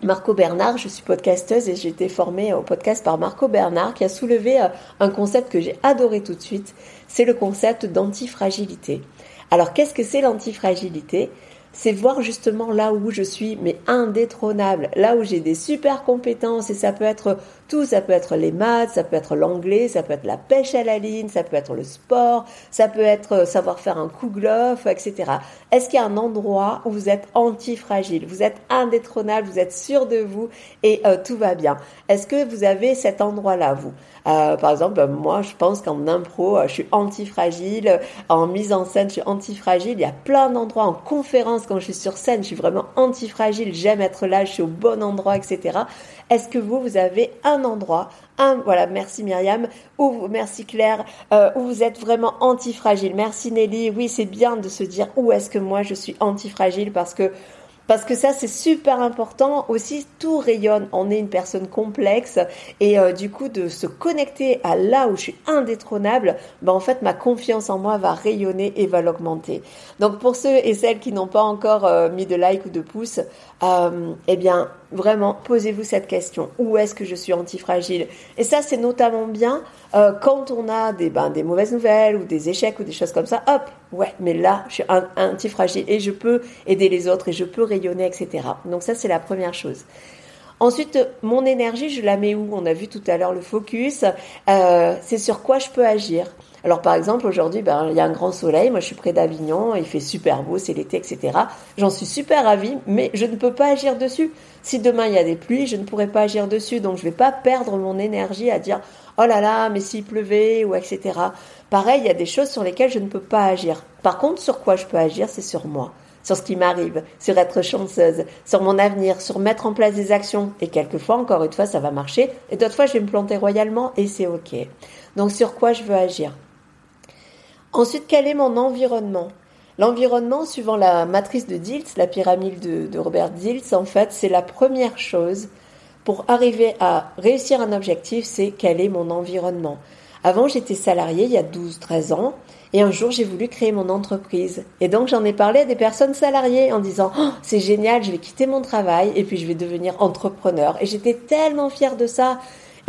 Marco 0.02 0.34
Bernard, 0.34 0.76
je 0.76 0.88
suis 0.88 1.02
podcasteuse 1.02 1.68
et 1.70 1.76
j'ai 1.76 1.88
été 1.88 2.08
formée 2.08 2.52
au 2.52 2.60
podcast 2.60 3.02
par 3.02 3.16
Marco 3.16 3.48
Bernard 3.48 3.94
qui 3.94 4.04
a 4.04 4.08
soulevé 4.08 4.60
euh, 4.60 4.68
un 5.00 5.08
concept 5.08 5.50
que 5.50 5.60
j'ai 5.60 5.78
adoré 5.82 6.22
tout 6.22 6.34
de 6.34 6.40
suite, 6.40 6.74
c'est 7.08 7.24
le 7.24 7.32
concept 7.32 7.86
d'antifragilité. 7.86 9.00
Alors 9.50 9.72
qu'est-ce 9.72 9.94
que 9.94 10.02
c'est 10.02 10.20
l'antifragilité? 10.20 11.30
C'est 11.72 11.92
voir 11.92 12.22
justement 12.22 12.72
là 12.72 12.92
où 12.92 13.10
je 13.10 13.22
suis, 13.22 13.56
mais 13.56 13.78
indétrônable, 13.86 14.90
là 14.96 15.14
où 15.14 15.22
j'ai 15.22 15.40
des 15.40 15.54
super 15.54 16.04
compétences, 16.04 16.70
et 16.70 16.74
ça 16.74 16.92
peut 16.92 17.04
être 17.04 17.38
tout, 17.68 17.84
ça 17.84 18.00
peut 18.00 18.12
être 18.12 18.36
les 18.36 18.52
maths, 18.52 18.90
ça 18.90 19.04
peut 19.04 19.16
être 19.16 19.36
l'anglais, 19.36 19.88
ça 19.88 20.02
peut 20.02 20.12
être 20.12 20.24
la 20.24 20.36
pêche 20.36 20.74
à 20.74 20.84
la 20.84 20.98
ligne, 20.98 21.28
ça 21.28 21.42
peut 21.42 21.56
être 21.56 21.74
le 21.74 21.84
sport, 21.84 22.44
ça 22.70 22.88
peut 22.88 23.00
être 23.00 23.32
euh, 23.32 23.44
savoir 23.44 23.80
faire 23.80 23.98
un 23.98 24.08
coup 24.08 24.26
etc. 24.36 25.14
Est-ce 25.72 25.88
qu'il 25.88 25.98
y 25.98 26.02
a 26.02 26.04
un 26.04 26.16
endroit 26.16 26.82
où 26.84 26.90
vous 26.90 27.08
êtes 27.08 27.28
antifragile, 27.34 28.26
vous 28.26 28.42
êtes 28.42 28.56
indétrônable, 28.70 29.48
vous 29.48 29.58
êtes 29.58 29.72
sûr 29.72 30.06
de 30.06 30.18
vous 30.18 30.48
et 30.82 31.00
euh, 31.06 31.16
tout 31.22 31.36
va 31.36 31.54
bien 31.54 31.76
Est-ce 32.08 32.26
que 32.26 32.44
vous 32.44 32.64
avez 32.64 32.94
cet 32.94 33.20
endroit-là, 33.20 33.74
vous? 33.74 33.92
Euh, 34.26 34.56
par 34.56 34.72
exemple, 34.72 35.06
moi, 35.06 35.42
je 35.42 35.54
pense 35.56 35.82
qu'en 35.82 36.06
impro, 36.08 36.58
je 36.66 36.72
suis 36.72 36.86
antifragile. 36.90 38.00
En 38.28 38.46
mise 38.46 38.72
en 38.72 38.84
scène, 38.84 39.08
je 39.08 39.14
suis 39.14 39.22
antifragile. 39.26 39.92
Il 39.92 40.00
y 40.00 40.04
a 40.04 40.12
plein 40.12 40.50
d'endroits 40.50 40.84
en 40.84 40.92
conférence 40.92 41.66
quand 41.66 41.78
je 41.78 41.84
suis 41.84 41.94
sur 41.94 42.16
scène, 42.16 42.42
je 42.42 42.48
suis 42.48 42.56
vraiment 42.56 42.86
antifragile. 42.96 43.72
J'aime 43.72 44.00
être 44.00 44.26
là, 44.26 44.44
je 44.44 44.52
suis 44.52 44.62
au 44.62 44.66
bon 44.66 45.02
endroit, 45.02 45.36
etc. 45.36 45.78
Est-ce 46.28 46.48
que 46.48 46.58
vous, 46.58 46.80
vous 46.80 46.96
avez 46.96 47.30
un 47.44 47.55
endroit, 47.64 48.10
un, 48.38 48.56
voilà, 48.64 48.86
merci 48.86 49.22
Myriam, 49.22 49.68
ou 49.98 50.28
merci 50.28 50.64
Claire, 50.64 51.04
euh, 51.32 51.50
où 51.56 51.62
vous 51.62 51.82
êtes 51.82 51.98
vraiment 51.98 52.34
antifragile. 52.40 53.14
Merci 53.14 53.52
Nelly. 53.52 53.90
Oui, 53.90 54.08
c'est 54.08 54.24
bien 54.26 54.56
de 54.56 54.68
se 54.68 54.84
dire 54.84 55.08
où 55.16 55.32
est-ce 55.32 55.50
que 55.50 55.58
moi 55.58 55.82
je 55.82 55.94
suis 55.94 56.16
antifragile 56.20 56.92
parce 56.92 57.14
que 57.14 57.32
parce 57.86 58.04
que 58.04 58.16
ça, 58.16 58.32
c'est 58.32 58.48
super 58.48 59.00
important. 59.00 59.64
Aussi, 59.68 60.06
tout 60.18 60.38
rayonne. 60.38 60.88
On 60.92 61.10
est 61.10 61.18
une 61.18 61.28
personne 61.28 61.68
complexe. 61.68 62.38
Et 62.80 62.98
euh, 62.98 63.12
du 63.12 63.30
coup, 63.30 63.48
de 63.48 63.68
se 63.68 63.86
connecter 63.86 64.60
à 64.64 64.76
là 64.76 65.06
où 65.08 65.16
je 65.16 65.22
suis 65.22 65.36
indétrônable, 65.46 66.36
ben, 66.62 66.72
en 66.72 66.80
fait, 66.80 67.02
ma 67.02 67.12
confiance 67.12 67.70
en 67.70 67.78
moi 67.78 67.96
va 67.98 68.12
rayonner 68.12 68.72
et 68.76 68.86
va 68.86 69.02
l'augmenter. 69.02 69.62
Donc, 70.00 70.18
pour 70.18 70.34
ceux 70.34 70.56
et 70.56 70.74
celles 70.74 70.98
qui 70.98 71.12
n'ont 71.12 71.28
pas 71.28 71.42
encore 71.42 71.84
euh, 71.84 72.10
mis 72.10 72.26
de 72.26 72.34
like 72.34 72.66
ou 72.66 72.70
de 72.70 72.80
pouce, 72.80 73.20
euh, 73.62 74.12
eh 74.26 74.36
bien, 74.36 74.68
vraiment, 74.92 75.34
posez-vous 75.34 75.84
cette 75.84 76.06
question. 76.06 76.50
Où 76.58 76.76
est-ce 76.76 76.94
que 76.94 77.04
je 77.04 77.14
suis 77.14 77.32
antifragile? 77.32 78.06
Et 78.38 78.44
ça, 78.44 78.62
c'est 78.62 78.76
notamment 78.76 79.26
bien 79.26 79.62
euh, 79.94 80.12
quand 80.12 80.50
on 80.50 80.68
a 80.68 80.92
des, 80.92 81.10
ben, 81.10 81.30
des 81.30 81.42
mauvaises 81.42 81.72
nouvelles 81.72 82.16
ou 82.16 82.24
des 82.24 82.48
échecs 82.48 82.78
ou 82.78 82.84
des 82.84 82.92
choses 82.92 83.12
comme 83.12 83.26
ça. 83.26 83.42
Hop, 83.46 83.62
ouais, 83.92 84.14
mais 84.20 84.34
là, 84.34 84.64
je 84.68 84.74
suis 84.74 84.84
antifragile 85.16 85.84
et 85.88 86.00
je 86.00 86.10
peux 86.10 86.42
aider 86.66 86.88
les 86.88 87.08
autres 87.08 87.28
et 87.28 87.32
je 87.32 87.44
peux 87.44 87.62
rayonner, 87.62 88.06
etc. 88.06 88.46
Donc 88.64 88.82
ça, 88.82 88.94
c'est 88.94 89.08
la 89.08 89.18
première 89.18 89.54
chose. 89.54 89.84
Ensuite, 90.58 90.98
mon 91.22 91.44
énergie, 91.44 91.90
je 91.90 92.00
la 92.00 92.16
mets 92.16 92.34
où? 92.34 92.48
On 92.52 92.64
a 92.64 92.72
vu 92.72 92.88
tout 92.88 93.02
à 93.06 93.18
l'heure 93.18 93.34
le 93.34 93.42
focus. 93.42 94.04
Euh, 94.48 94.96
c'est 95.02 95.18
sur 95.18 95.42
quoi 95.42 95.58
je 95.58 95.68
peux 95.68 95.84
agir. 95.84 96.34
Alors 96.66 96.82
par 96.82 96.94
exemple, 96.94 97.28
aujourd'hui, 97.28 97.62
ben, 97.62 97.86
il 97.90 97.96
y 97.96 98.00
a 98.00 98.04
un 98.04 98.10
grand 98.10 98.32
soleil, 98.32 98.70
moi 98.70 98.80
je 98.80 98.86
suis 98.86 98.96
près 98.96 99.12
d'Avignon, 99.12 99.76
il 99.76 99.84
fait 99.84 100.00
super 100.00 100.42
beau, 100.42 100.58
c'est 100.58 100.72
l'été, 100.72 100.96
etc. 100.96 101.38
J'en 101.78 101.90
suis 101.90 102.06
super 102.06 102.42
ravie, 102.42 102.76
mais 102.88 103.12
je 103.14 103.24
ne 103.24 103.36
peux 103.36 103.52
pas 103.52 103.68
agir 103.68 103.96
dessus. 103.96 104.32
Si 104.64 104.80
demain 104.80 105.06
il 105.06 105.14
y 105.14 105.18
a 105.18 105.22
des 105.22 105.36
pluies, 105.36 105.68
je 105.68 105.76
ne 105.76 105.84
pourrai 105.84 106.08
pas 106.08 106.22
agir 106.22 106.48
dessus, 106.48 106.80
donc 106.80 106.96
je 106.96 107.06
ne 107.06 107.10
vais 107.10 107.16
pas 107.16 107.30
perdre 107.30 107.76
mon 107.76 108.00
énergie 108.00 108.50
à 108.50 108.58
dire 108.58 108.80
oh 109.16 109.26
là 109.26 109.40
là, 109.40 109.68
mais 109.68 109.78
s'il 109.78 110.02
pleuvait, 110.02 110.64
ou 110.64 110.74
etc. 110.74 111.20
Pareil, 111.70 112.00
il 112.00 112.06
y 112.08 112.10
a 112.10 112.14
des 112.14 112.26
choses 112.26 112.50
sur 112.50 112.64
lesquelles 112.64 112.90
je 112.90 112.98
ne 112.98 113.06
peux 113.06 113.20
pas 113.20 113.44
agir. 113.44 113.84
Par 114.02 114.18
contre, 114.18 114.42
sur 114.42 114.58
quoi 114.58 114.74
je 114.74 114.86
peux 114.86 114.96
agir, 114.96 115.28
c'est 115.28 115.42
sur 115.42 115.68
moi 115.68 115.92
sur 116.24 116.36
ce 116.36 116.42
qui 116.42 116.56
m'arrive, 116.56 117.04
sur 117.20 117.38
être 117.38 117.62
chanceuse, 117.62 118.24
sur 118.44 118.60
mon 118.60 118.80
avenir, 118.80 119.20
sur 119.20 119.38
mettre 119.38 119.64
en 119.64 119.72
place 119.72 119.94
des 119.94 120.10
actions. 120.10 120.50
Et 120.60 120.66
quelquefois, 120.66 121.18
encore 121.18 121.44
une 121.44 121.52
fois, 121.52 121.66
ça 121.66 121.78
va 121.78 121.92
marcher. 121.92 122.32
Et 122.50 122.56
d'autres 122.56 122.74
fois, 122.74 122.86
je 122.86 122.94
vais 122.94 123.00
me 123.00 123.06
planter 123.06 123.36
royalement 123.36 123.92
et 123.96 124.08
c'est 124.08 124.26
OK. 124.26 124.56
Donc, 125.14 125.30
sur 125.30 125.54
quoi 125.54 125.72
je 125.72 125.84
veux 125.84 125.94
agir? 125.94 126.32
Ensuite, 127.78 128.04
quel 128.08 128.26
est 128.26 128.32
mon 128.32 128.56
environnement? 128.56 129.28
L'environnement, 129.78 130.46
suivant 130.46 130.76
la 130.78 131.04
matrice 131.04 131.46
de 131.46 131.58
Diltz, 131.58 131.98
la 131.98 132.06
pyramide 132.06 132.88
de, 132.90 132.98
Robert 132.98 133.28
Diltz, 133.28 133.74
en 133.74 133.84
fait, 133.84 134.12
c'est 134.12 134.30
la 134.30 134.40
première 134.40 134.98
chose 134.98 135.48
pour 136.02 136.24
arriver 136.26 136.74
à 136.80 137.10
réussir 137.18 137.60
un 137.60 137.74
objectif, 137.74 138.24
c'est 138.24 138.54
quel 138.56 138.80
est 138.80 138.88
mon 138.88 139.10
environnement. 139.10 139.76
Avant, 140.24 140.48
j'étais 140.48 140.74
salarié 140.74 141.24
il 141.24 141.32
y 141.32 141.36
a 141.36 141.42
12-13 141.42 142.14
ans, 142.14 142.32
et 142.72 142.80
un 142.80 142.90
jour, 142.90 143.10
j'ai 143.10 143.24
voulu 143.24 143.46
créer 143.46 143.72
mon 143.72 143.90
entreprise. 143.90 144.64
Et 144.80 144.88
donc, 144.88 145.08
j'en 145.08 145.22
ai 145.26 145.34
parlé 145.34 145.60
à 145.60 145.64
des 145.66 145.76
personnes 145.76 146.14
salariées 146.14 146.72
en 146.72 146.78
disant, 146.78 147.12
oh, 147.18 147.28
c'est 147.42 147.60
génial, 147.60 148.02
je 148.02 148.10
vais 148.10 148.18
quitter 148.18 148.46
mon 148.46 148.62
travail, 148.62 149.12
et 149.16 149.22
puis 149.22 149.36
je 149.36 149.46
vais 149.46 149.54
devenir 149.54 149.96
entrepreneur. 149.98 150.78
Et 150.80 150.86
j'étais 150.86 151.12
tellement 151.12 151.68
fière 151.68 151.98
de 151.98 152.06
ça. 152.06 152.38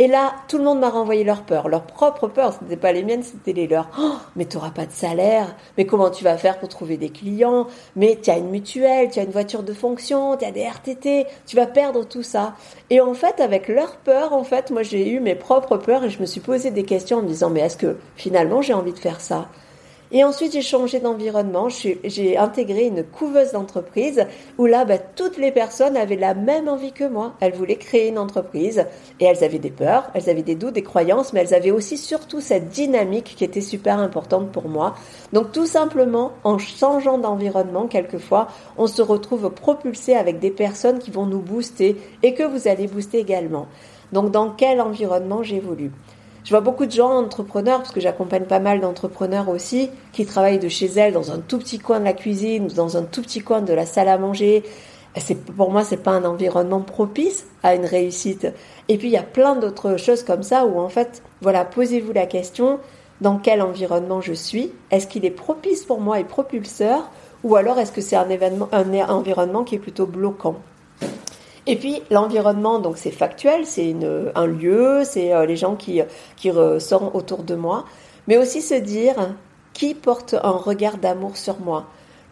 Et 0.00 0.06
là, 0.06 0.32
tout 0.46 0.58
le 0.58 0.64
monde 0.64 0.78
m'a 0.78 0.90
renvoyé 0.90 1.24
leur 1.24 1.42
peur, 1.42 1.68
leur 1.68 1.82
propre 1.82 2.28
peur. 2.28 2.52
Ce 2.52 2.62
n'était 2.62 2.76
pas 2.76 2.92
les 2.92 3.02
miennes, 3.02 3.24
c'était 3.24 3.52
les 3.52 3.66
leurs. 3.66 3.90
Oh, 3.98 4.12
mais 4.36 4.44
tu 4.44 4.56
n'auras 4.56 4.70
pas 4.70 4.86
de 4.86 4.92
salaire. 4.92 5.56
Mais 5.76 5.86
comment 5.86 6.10
tu 6.10 6.22
vas 6.22 6.36
faire 6.36 6.60
pour 6.60 6.68
trouver 6.68 6.96
des 6.96 7.10
clients? 7.10 7.66
Mais 7.96 8.16
tu 8.22 8.30
as 8.30 8.38
une 8.38 8.50
mutuelle, 8.50 9.10
tu 9.10 9.18
as 9.18 9.24
une 9.24 9.32
voiture 9.32 9.64
de 9.64 9.72
fonction, 9.72 10.36
tu 10.36 10.44
as 10.44 10.52
des 10.52 10.62
RTT. 10.62 11.26
Tu 11.46 11.56
vas 11.56 11.66
perdre 11.66 12.04
tout 12.04 12.22
ça. 12.22 12.54
Et 12.90 13.00
en 13.00 13.12
fait, 13.14 13.40
avec 13.40 13.66
leur 13.66 13.96
peur, 13.96 14.32
en 14.32 14.44
fait, 14.44 14.70
moi 14.70 14.84
j'ai 14.84 15.08
eu 15.10 15.18
mes 15.18 15.34
propres 15.34 15.78
peurs 15.78 16.04
et 16.04 16.10
je 16.10 16.20
me 16.20 16.26
suis 16.26 16.40
posé 16.40 16.70
des 16.70 16.84
questions 16.84 17.18
en 17.18 17.22
me 17.22 17.28
disant 17.28 17.50
mais 17.50 17.60
est-ce 17.60 17.76
que 17.76 17.96
finalement 18.14 18.62
j'ai 18.62 18.74
envie 18.74 18.92
de 18.92 18.98
faire 18.98 19.20
ça? 19.20 19.48
Et 20.10 20.24
ensuite, 20.24 20.52
j'ai 20.52 20.62
changé 20.62 21.00
d'environnement. 21.00 21.68
J'ai 21.68 22.38
intégré 22.38 22.86
une 22.86 23.04
couveuse 23.04 23.52
d'entreprise 23.52 24.24
où 24.56 24.64
là, 24.64 24.86
bah, 24.86 24.96
toutes 24.98 25.36
les 25.36 25.52
personnes 25.52 25.96
avaient 25.96 26.16
la 26.16 26.34
même 26.34 26.68
envie 26.68 26.92
que 26.92 27.04
moi. 27.04 27.34
Elles 27.40 27.52
voulaient 27.52 27.76
créer 27.76 28.08
une 28.08 28.18
entreprise 28.18 28.86
et 29.20 29.26
elles 29.26 29.44
avaient 29.44 29.58
des 29.58 29.70
peurs, 29.70 30.10
elles 30.14 30.30
avaient 30.30 30.42
des 30.42 30.54
doutes, 30.54 30.74
des 30.74 30.82
croyances, 30.82 31.32
mais 31.32 31.40
elles 31.40 31.54
avaient 31.54 31.70
aussi 31.70 31.98
surtout 31.98 32.40
cette 32.40 32.70
dynamique 32.70 33.34
qui 33.36 33.44
était 33.44 33.60
super 33.60 33.98
importante 33.98 34.50
pour 34.50 34.68
moi. 34.68 34.94
Donc, 35.34 35.52
tout 35.52 35.66
simplement, 35.66 36.32
en 36.42 36.56
changeant 36.56 37.18
d'environnement, 37.18 37.86
quelquefois, 37.86 38.48
on 38.78 38.86
se 38.86 39.02
retrouve 39.02 39.50
propulsé 39.50 40.14
avec 40.14 40.38
des 40.38 40.50
personnes 40.50 41.00
qui 41.00 41.10
vont 41.10 41.26
nous 41.26 41.40
booster 41.40 41.96
et 42.22 42.32
que 42.32 42.44
vous 42.44 42.66
allez 42.66 42.86
booster 42.86 43.18
également. 43.18 43.66
Donc, 44.12 44.30
dans 44.30 44.50
quel 44.50 44.80
environnement 44.80 45.42
j'évolue? 45.42 45.90
Je 46.44 46.50
vois 46.50 46.60
beaucoup 46.60 46.86
de 46.86 46.92
gens 46.92 47.10
entrepreneurs, 47.10 47.78
parce 47.78 47.92
que 47.92 48.00
j'accompagne 48.00 48.44
pas 48.44 48.60
mal 48.60 48.80
d'entrepreneurs 48.80 49.48
aussi, 49.48 49.90
qui 50.12 50.24
travaillent 50.24 50.58
de 50.58 50.68
chez 50.68 50.86
elles 50.86 51.12
dans 51.12 51.30
un 51.32 51.38
tout 51.38 51.58
petit 51.58 51.78
coin 51.78 52.00
de 52.00 52.04
la 52.04 52.12
cuisine 52.14 52.64
ou 52.66 52.74
dans 52.74 52.96
un 52.96 53.02
tout 53.02 53.22
petit 53.22 53.40
coin 53.40 53.60
de 53.60 53.72
la 53.72 53.86
salle 53.86 54.08
à 54.08 54.18
manger. 54.18 54.62
C'est, 55.16 55.34
pour 55.34 55.70
moi, 55.70 55.84
c'est 55.84 55.96
pas 55.96 56.12
un 56.12 56.24
environnement 56.24 56.80
propice 56.80 57.46
à 57.62 57.74
une 57.74 57.84
réussite. 57.84 58.46
Et 58.88 58.98
puis, 58.98 59.08
il 59.08 59.12
y 59.12 59.16
a 59.16 59.22
plein 59.22 59.56
d'autres 59.56 59.96
choses 59.96 60.22
comme 60.22 60.42
ça 60.42 60.64
où, 60.64 60.78
en 60.78 60.88
fait, 60.88 61.22
voilà, 61.40 61.64
posez-vous 61.64 62.12
la 62.12 62.26
question, 62.26 62.78
dans 63.20 63.38
quel 63.38 63.62
environnement 63.62 64.20
je 64.20 64.32
suis? 64.32 64.70
Est-ce 64.90 65.06
qu'il 65.06 65.24
est 65.24 65.30
propice 65.30 65.84
pour 65.84 66.00
moi 66.00 66.20
et 66.20 66.24
propulseur? 66.24 67.10
Ou 67.42 67.56
alors, 67.56 67.78
est-ce 67.78 67.92
que 67.92 68.00
c'est 68.00 68.16
un 68.16 68.28
événement, 68.28 68.68
un 68.72 68.92
environnement 69.08 69.64
qui 69.64 69.74
est 69.74 69.80
plutôt 69.80 70.06
bloquant? 70.06 70.56
Et 71.70 71.76
puis 71.76 72.02
l'environnement, 72.10 72.78
donc 72.78 72.96
c'est 72.96 73.10
factuel, 73.10 73.66
c'est 73.66 73.94
un 74.34 74.46
lieu, 74.46 75.02
c'est 75.04 75.34
euh, 75.34 75.44
les 75.44 75.56
gens 75.56 75.76
qui, 75.76 76.00
qui 76.36 76.50
sont 76.78 77.10
autour 77.12 77.42
de 77.42 77.54
moi, 77.54 77.84
mais 78.26 78.38
aussi 78.38 78.62
se 78.62 78.74
dire 78.74 79.34
qui 79.74 79.92
porte 79.94 80.34
un 80.42 80.52
regard 80.52 80.96
d'amour 80.96 81.36
sur 81.36 81.60
moi, 81.60 81.84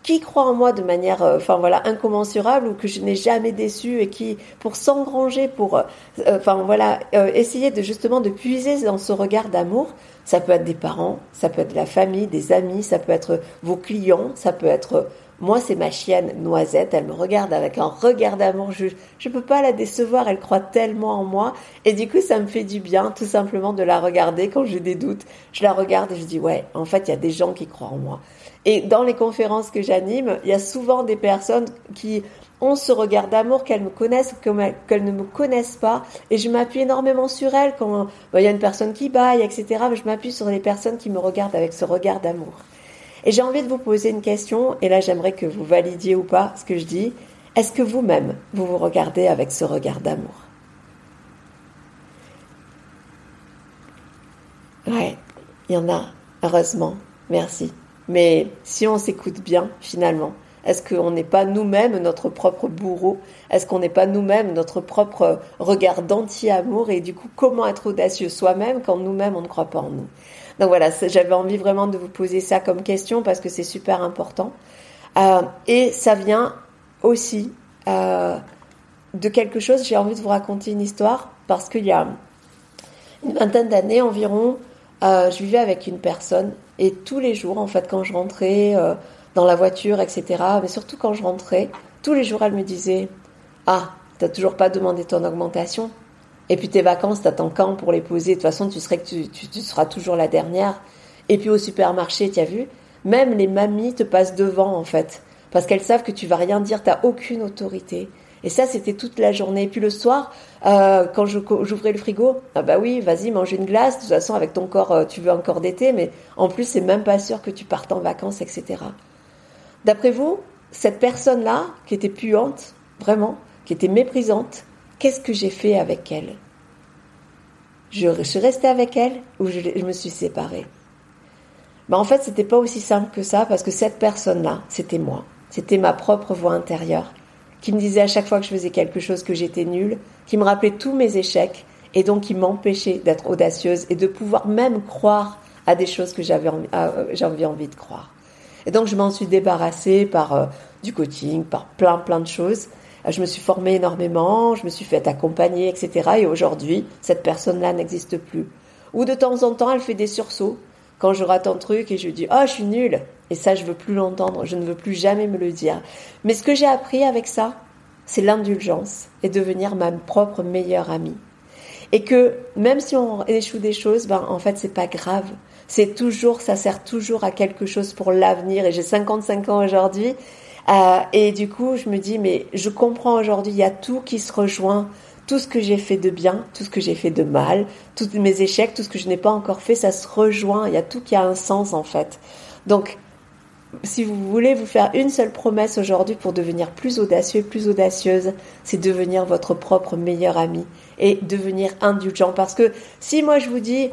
qui 0.03 0.21
croit 0.21 0.45
en 0.45 0.55
moi 0.55 0.73
de 0.73 0.81
manière, 0.81 1.23
euh, 1.23 1.37
voilà, 1.37 1.83
incommensurable 1.87 2.69
ou 2.69 2.73
que 2.73 2.89
je 2.89 3.03
n'ai 3.03 3.15
jamais 3.15 3.53
déçu 3.53 4.01
et 4.01 4.09
qui, 4.09 4.39
pour 4.59 4.75
s'engranger, 4.75 5.49
pour, 5.49 5.77
euh, 5.77 6.39
voilà, 6.65 7.01
essayer 7.13 7.71
de 7.71 7.83
justement 7.83 8.23
de 8.23 8.31
puiser 8.31 8.85
dans 8.85 8.97
ce 8.97 9.13
regard 9.13 9.51
d'amour? 9.51 9.89
Ça 10.25 10.41
peut 10.41 10.53
être 10.53 10.65
des 10.65 10.75
parents, 10.75 11.19
ça 11.35 11.51
peut 11.51 11.61
être 11.61 11.75
la 11.75 11.87
famille, 11.87 12.27
des 12.27 12.53
amis, 12.53 12.83
ça 12.83 12.99
peut 12.99 13.13
être 13.13 13.41
vos 13.63 13.77
clients, 13.77 14.31
ça 14.35 14.55
peut 14.55 14.67
être 14.67 15.09
Moi, 15.41 15.61
c'est 15.61 15.75
ma 15.75 15.91
chienne 15.91 16.33
Noisette. 16.39 16.95
Elle 16.95 17.05
me 17.05 17.13
regarde 17.13 17.53
avec 17.53 17.77
un 17.77 17.87
regard 17.87 18.39
d'amour. 18.39 18.73
Je 18.73 18.87
ne 18.87 19.33
peux 19.33 19.43
pas 19.43 19.61
la 19.61 19.73
décevoir. 19.73 20.29
Elle 20.29 20.41
croit 20.41 20.61
tellement 20.61 21.21
en 21.21 21.25
moi. 21.25 21.53
Et 21.85 21.93
du 21.93 22.09
coup, 22.09 22.23
ça 22.23 22.39
me 22.39 22.47
fait 22.47 22.65
du 22.65 22.81
bien, 22.81 23.11
tout 23.11 23.27
simplement, 23.27 23.75
de 23.75 23.83
la 23.83 24.01
regarder 24.01 24.49
quand 24.49 24.65
j'ai 24.65 24.81
des 24.81 24.95
doutes. 24.95 25.27
Je 25.53 25.63
la 25.63 25.75
regarde 25.75 26.13
et 26.13 26.17
je 26.17 26.25
dis, 26.25 26.41
ouais, 26.41 26.65
en 26.73 26.87
fait, 26.87 27.09
il 27.09 27.11
y 27.11 27.15
a 27.15 27.19
des 27.19 27.31
gens 27.31 27.53
qui 27.53 27.67
croient 27.67 27.89
en 27.89 27.99
moi. 27.99 28.21
Et 28.65 28.81
dans 28.81 29.03
les 29.03 29.15
conférences 29.15 29.71
que 29.71 29.83
j'anime, 29.83 30.39
il 30.43 30.51
y 30.51 30.55
a 30.55 30.59
souvent 30.59 31.03
des 31.03 31.17
personnes 31.17 31.67
qui 31.95 32.23
ont 32.63 32.75
ce 32.75 32.91
regard 32.91 33.29
d'amour 33.29 33.63
qu'elles 33.63 33.83
me 33.83 33.91
connaissent 33.91 34.33
ou 34.33 34.37
qu'elles 34.89 35.05
ne 35.05 35.13
me 35.13 35.25
connaissent 35.25 35.77
pas. 35.77 36.03
Et 36.31 36.39
je 36.39 36.49
m'appuie 36.49 36.81
énormément 36.81 37.29
sur 37.29 37.55
elles 37.55 37.75
quand 37.79 38.09
il 38.35 38.41
y 38.41 38.47
a 38.47 38.51
une 38.51 38.59
personne 38.59 38.95
qui 38.95 39.11
baille, 39.11 39.43
etc. 39.43 39.85
Mais 39.91 39.97
je 39.97 40.05
m'appuie 40.05 40.33
sur 40.33 40.47
les 40.49 40.61
personnes 40.61 40.97
qui 40.97 41.11
me 41.11 41.19
regardent 41.19 41.55
avec 41.55 41.75
ce 41.75 41.85
regard 41.85 42.21
d'amour. 42.21 42.55
Et 43.27 43.33
j'ai 43.33 43.43
envie 43.43 43.63
de 43.63 43.69
vous 43.69 43.77
poser 43.77 44.09
une 44.11 44.23
question, 44.23 44.77
et 44.81 44.89
là 44.89 45.01
j'aimerais 45.01 45.33
que 45.33 45.47
vous 45.47 45.65
validiez 45.65 46.15
ou 46.15 46.23
pas 46.23 46.55
ce 46.57 46.65
que 46.65 46.79
je 46.79 46.85
dis. 46.85 47.13
Est-ce 47.57 47.73
que 47.73 47.83
vous-même, 47.83 48.37
vous 48.55 48.67
vous 48.67 48.79
regardez 48.79 49.27
avec 49.27 49.51
ce 49.51 49.65
regard 49.65 50.01
d'amour? 50.01 50.35
Ouais, 54.87 55.17
il 55.69 55.75
y 55.75 55.77
en 55.77 55.89
a, 55.89 56.07
heureusement, 56.45 56.95
merci. 57.29 57.73
Mais 58.09 58.47
si 58.63 58.87
on 58.87 58.99
s'écoute 58.99 59.41
bien, 59.41 59.71
finalement, 59.81 60.33
est-ce 60.65 60.83
qu'on 60.83 61.11
n'est 61.11 61.25
pas 61.25 61.45
nous-mêmes 61.45 61.99
notre 61.99 62.29
propre 62.29 62.69
bourreau? 62.69 63.19
Est-ce 63.51 63.67
qu'on 63.67 63.81
n'est 63.81 63.89
pas 63.89 64.07
nous-mêmes 64.07 64.53
notre 64.53 64.81
propre 64.81 65.41
regard 65.59 66.03
d'anti-amour? 66.03 66.91
Et 66.91 67.01
du 67.01 67.15
coup, 67.15 67.29
comment 67.35 67.67
être 67.67 67.87
audacieux 67.87 68.29
soi-même 68.29 68.83
quand 68.83 68.97
nous-mêmes 68.97 69.35
on 69.35 69.43
ne 69.43 69.49
croit 69.49 69.71
pas 69.71 69.81
en 69.81 69.91
nous? 69.91 70.09
Donc 70.59 70.69
voilà, 70.69 70.91
j'avais 70.91 71.33
envie 71.33 71.59
vraiment 71.59 71.87
de 71.87 71.99
vous 71.99 72.09
poser 72.09 72.41
ça 72.41 72.61
comme 72.61 72.83
question 72.83 73.23
parce 73.23 73.41
que 73.41 73.49
c'est 73.49 73.63
super 73.63 74.03
important. 74.03 74.53
Euh, 75.19 75.43
et 75.67 75.93
ça 75.93 76.15
vient 76.15 76.55
aussi 77.03 77.53
euh, 77.89 78.39
de 79.15 79.29
quelque 79.29 79.61
chose, 79.61 79.85
j'ai 79.85 79.97
envie 79.97 80.15
de 80.15 80.21
vous 80.21 80.29
raconter 80.29 80.73
une 80.73 80.81
histoire 80.81 81.31
parce 81.47 81.69
qu'il 81.69 81.85
y 81.85 81.93
a 81.93 82.07
une 83.25 83.35
vingtaine 83.35 83.69
d'années 83.69 84.01
environ, 84.01 84.59
euh, 85.05 85.31
je 85.31 85.39
vivais 85.39 85.59
avec 85.59 85.87
une 85.87 85.99
personne 85.99 86.53
et 86.79 86.93
tous 86.93 87.21
les 87.21 87.35
jours, 87.35 87.59
en 87.59 87.67
fait, 87.67 87.87
quand 87.89 88.05
je 88.05 88.13
rentrais 88.13 88.75
dans 89.35 89.45
la 89.47 89.57
voiture, 89.57 90.01
etc., 90.01 90.25
mais 90.61 90.69
surtout 90.69 90.97
quand 90.99 91.15
je 91.15 91.23
rentrais, 91.23 91.71
tous 92.03 92.13
les 92.13 92.25
jours, 92.25 92.43
elle 92.43 92.53
me 92.53 92.63
disait 92.63 93.09
Ah, 93.67 93.93
t'as 94.19 94.29
toujours 94.29 94.57
pas 94.57 94.69
demandé 94.69 95.05
ton 95.05 95.25
augmentation? 95.25 95.91
Et 96.49 96.57
puis 96.57 96.69
tes 96.69 96.83
vacances, 96.83 97.23
t'attends 97.23 97.51
quand 97.51 97.75
pour 97.75 97.93
les 97.93 98.01
poser? 98.01 98.33
De 98.33 98.35
toute 98.35 98.43
façon, 98.43 98.69
tu, 98.69 98.79
serais, 98.79 99.03
tu, 99.03 99.29
tu, 99.29 99.61
seras 99.61 99.87
toujours 99.87 100.17
la 100.17 100.29
dernière. 100.29 100.81
Et 101.29 101.39
puis 101.39 101.51
au 101.51 101.59
supermarché, 101.59 102.31
tu 102.31 102.41
as 102.41 102.45
vu? 102.45 102.67
Même 103.05 103.37
les 103.37 103.47
mamies 103.47 103.95
te 103.95 104.03
passent 104.03 104.37
devant, 104.37 104.77
en 104.77 104.85
fait. 104.85 105.23
Parce 105.51 105.67
qu'elles 105.67 105.83
savent 105.83 106.03
que 106.03 106.13
tu 106.13 106.27
vas 106.27 106.37
rien 106.37 106.61
dire, 106.61 106.83
t'as 106.83 107.01
aucune 107.03 107.43
autorité. 107.43 108.09
Et 108.45 108.49
ça, 108.49 108.67
c'était 108.67 108.93
toute 108.93 109.19
la 109.19 109.33
journée. 109.33 109.65
Et 109.65 109.69
puis 109.69 109.81
le 109.81 109.91
soir, 109.91 110.33
euh, 110.67 111.07
quand 111.13 111.27
j'ouvrais 111.27 111.93
le 111.93 111.99
frigo, 111.99 112.41
ah 112.55 112.63
bah 112.63 112.79
oui, 112.79 113.01
vas-y, 113.01 113.33
mange 113.33 113.53
une 113.53 113.65
glace. 113.65 113.97
De 113.97 114.01
toute 114.03 114.11
façon, 114.11 114.35
avec 114.35 114.53
ton 114.53 114.67
corps, 114.67 114.93
euh, 114.93 115.05
tu 115.05 115.21
veux 115.21 115.33
encore 115.33 115.61
d'été, 115.61 115.93
mais 115.93 116.13
en 116.37 116.49
plus, 116.49 116.65
c'est 116.65 116.81
même 116.81 117.03
pas 117.03 117.19
sûr 117.19 117.43
que 117.43 117.51
tu 117.51 117.65
partes 117.65 117.91
en 117.91 117.99
vacances, 117.99 118.41
etc. 118.41 118.85
D'après 119.85 120.11
vous, 120.13 120.39
cette 120.71 121.01
personne-là, 121.01 121.65
qui 121.87 121.95
était 121.95 122.09
puante, 122.09 122.75
vraiment, 123.01 123.37
qui 123.65 123.73
était 123.73 123.89
méprisante, 123.89 124.65
Qu'est-ce 124.99 125.21
que 125.21 125.33
j'ai 125.33 125.51
fait 125.51 125.79
avec 125.79 126.11
elle? 126.11 126.37
Je, 127.91 128.23
suis 128.23 128.39
restée 128.39 128.69
avec 128.69 128.97
elle 128.97 129.21
ou 129.39 129.47
je, 129.47 129.85
me 129.85 129.93
suis 129.93 130.11
séparée? 130.11 130.67
Ben, 131.89 131.99
En 131.99 132.05
fait, 132.05 132.23
c'était 132.23 132.45
pas 132.45 132.57
aussi 132.57 132.81
simple 132.81 133.11
que 133.15 133.23
ça 133.23 133.47
parce 133.47 133.63
que 133.63 133.71
cette 133.71 133.99
personne-là, 133.99 134.63
c'était 134.69 134.99
moi. 134.99 135.25
C'était 135.51 135.79
ma 135.79 135.93
propre 135.93 136.35
voix 136.35 136.53
intérieure 136.53 137.13
qui 137.61 137.73
me 137.73 137.79
disait 137.79 138.03
à 138.03 138.07
chaque 138.07 138.27
fois 138.27 138.39
que 138.39 138.45
je 138.45 138.51
faisais 138.51 138.71
quelque 138.71 139.01
chose 139.01 139.23
que 139.23 139.35
j'étais 139.35 139.65
nulle, 139.65 139.99
qui 140.27 140.37
me 140.37 140.45
rappelait 140.45 140.73
tous 140.73 140.95
mes 140.95 141.17
échecs 141.17 141.65
et 141.95 142.03
donc 142.03 142.23
qui 142.23 142.35
m'empêchait 142.35 143.01
d'être 143.05 143.29
audacieuse 143.29 143.87
et 143.91 143.97
de 143.97 144.07
pouvoir 144.07 144.47
même 144.47 144.83
croire 144.83 145.39
à 145.67 145.75
des 145.75 145.87
choses 145.87 146.13
que 146.13 146.23
j'avais 146.23 146.49
envie, 146.49 146.69
euh, 146.75 147.47
envie 147.47 147.69
de 147.69 147.75
croire. 147.75 148.13
Et 148.67 148.71
donc 148.71 148.87
je 148.87 148.97
m'en 148.97 149.11
suis 149.11 149.27
débarrassée 149.27 150.07
par 150.07 150.33
euh, 150.33 150.47
du 150.83 150.93
coaching, 150.93 151.45
par 151.45 151.67
plein 151.67 151.99
plein 151.99 152.21
de 152.21 152.27
choses. 152.27 152.69
Je 153.09 153.21
me 153.21 153.27
suis 153.27 153.41
formée 153.41 153.77
énormément, 153.77 154.55
je 154.55 154.65
me 154.65 154.71
suis 154.71 154.85
fait 154.85 155.07
accompagner, 155.07 155.69
etc. 155.69 156.11
Et 156.19 156.27
aujourd'hui, 156.27 156.85
cette 157.01 157.23
personne-là 157.23 157.73
n'existe 157.73 158.19
plus. 158.19 158.49
Ou 158.95 159.05
de 159.05 159.15
temps 159.15 159.43
en 159.43 159.55
temps, 159.55 159.71
elle 159.71 159.81
fait 159.81 159.95
des 159.95 160.07
sursauts 160.07 160.59
quand 160.99 161.13
je 161.13 161.25
rate 161.25 161.47
un 161.47 161.57
truc 161.57 161.91
et 161.91 161.99
je 161.99 162.09
dis 162.09 162.27
oh 162.31 162.43
je 162.43 162.53
suis 162.53 162.65
nulle 162.65 163.03
et 163.29 163.35
ça 163.35 163.55
je 163.55 163.65
veux 163.65 163.75
plus 163.75 163.95
l'entendre, 163.95 164.45
je 164.45 164.57
ne 164.57 164.65
veux 164.65 164.75
plus 164.75 164.95
jamais 164.95 165.27
me 165.27 165.39
le 165.39 165.53
dire. 165.53 165.83
Mais 166.25 166.35
ce 166.35 166.43
que 166.43 166.55
j'ai 166.55 166.67
appris 166.67 167.05
avec 167.05 167.27
ça, 167.27 167.55
c'est 168.07 168.23
l'indulgence 168.23 169.09
et 169.23 169.29
devenir 169.29 169.75
ma 169.75 169.93
propre 169.93 170.43
meilleure 170.43 170.91
amie. 170.91 171.17
Et 171.93 172.03
que 172.03 172.35
même 172.57 172.81
si 172.81 172.97
on 172.97 173.25
échoue 173.27 173.59
des 173.59 173.73
choses, 173.73 174.07
ben 174.07 174.25
en 174.29 174.39
fait 174.39 174.59
c'est 174.59 174.75
pas 174.75 174.87
grave. 174.87 175.31
C'est 175.69 175.95
toujours, 175.95 176.41
ça 176.41 176.57
sert 176.57 176.85
toujours 176.85 177.25
à 177.25 177.31
quelque 177.31 177.67
chose 177.67 177.93
pour 177.93 178.13
l'avenir. 178.13 178.65
Et 178.65 178.73
j'ai 178.73 178.83
55 178.83 179.49
ans 179.49 179.65
aujourd'hui 179.65 180.15
euh, 180.69 180.99
et 181.13 181.33
du 181.33 181.49
coup, 181.49 181.77
je 181.77 181.89
me 181.89 181.99
dis, 181.99 182.19
mais 182.19 182.47
je 182.53 182.71
comprends 182.71 183.19
aujourd'hui, 183.21 183.53
il 183.53 183.59
y 183.59 183.63
a 183.63 183.71
tout 183.71 184.01
qui 184.01 184.19
se 184.19 184.33
rejoint. 184.33 184.89
Tout 185.27 185.41
ce 185.41 185.49
que 185.49 185.61
j'ai 185.61 185.77
fait 185.77 185.97
de 185.97 186.09
bien, 186.09 186.45
tout 186.55 186.63
ce 186.63 186.71
que 186.71 186.81
j'ai 186.81 186.95
fait 186.95 187.11
de 187.11 187.25
mal, 187.25 187.67
tous 187.97 188.09
mes 188.15 188.43
échecs, 188.43 188.75
tout 188.75 188.85
ce 188.85 188.89
que 188.89 188.99
je 188.99 189.09
n'ai 189.09 189.17
pas 189.17 189.31
encore 189.31 189.61
fait, 189.61 189.75
ça 189.75 189.91
se 189.91 190.07
rejoint. 190.07 190.69
Il 190.69 190.75
y 190.75 190.77
a 190.77 190.83
tout 190.83 191.01
qui 191.01 191.17
a 191.17 191.23
un 191.23 191.35
sens 191.35 191.73
en 191.73 191.83
fait. 191.83 192.21
Donc, 192.69 192.97
si 193.83 194.05
vous 194.05 194.15
voulez 194.31 194.55
vous 194.55 194.67
faire 194.67 194.91
une 194.95 195.11
seule 195.11 195.33
promesse 195.33 195.79
aujourd'hui 195.79 196.15
pour 196.15 196.33
devenir 196.33 196.71
plus 196.71 197.01
audacieux, 197.01 197.43
plus 197.43 197.69
audacieuse, 197.69 198.35
c'est 198.63 198.81
devenir 198.81 199.25
votre 199.25 199.55
propre 199.55 199.97
meilleur 199.97 200.39
ami 200.39 200.65
et 200.99 201.19
devenir 201.23 201.73
indulgent. 201.81 202.33
Parce 202.33 202.55
que 202.55 202.73
si 203.01 203.23
moi 203.23 203.41
je 203.41 203.49
vous 203.49 203.61
dis, 203.61 203.91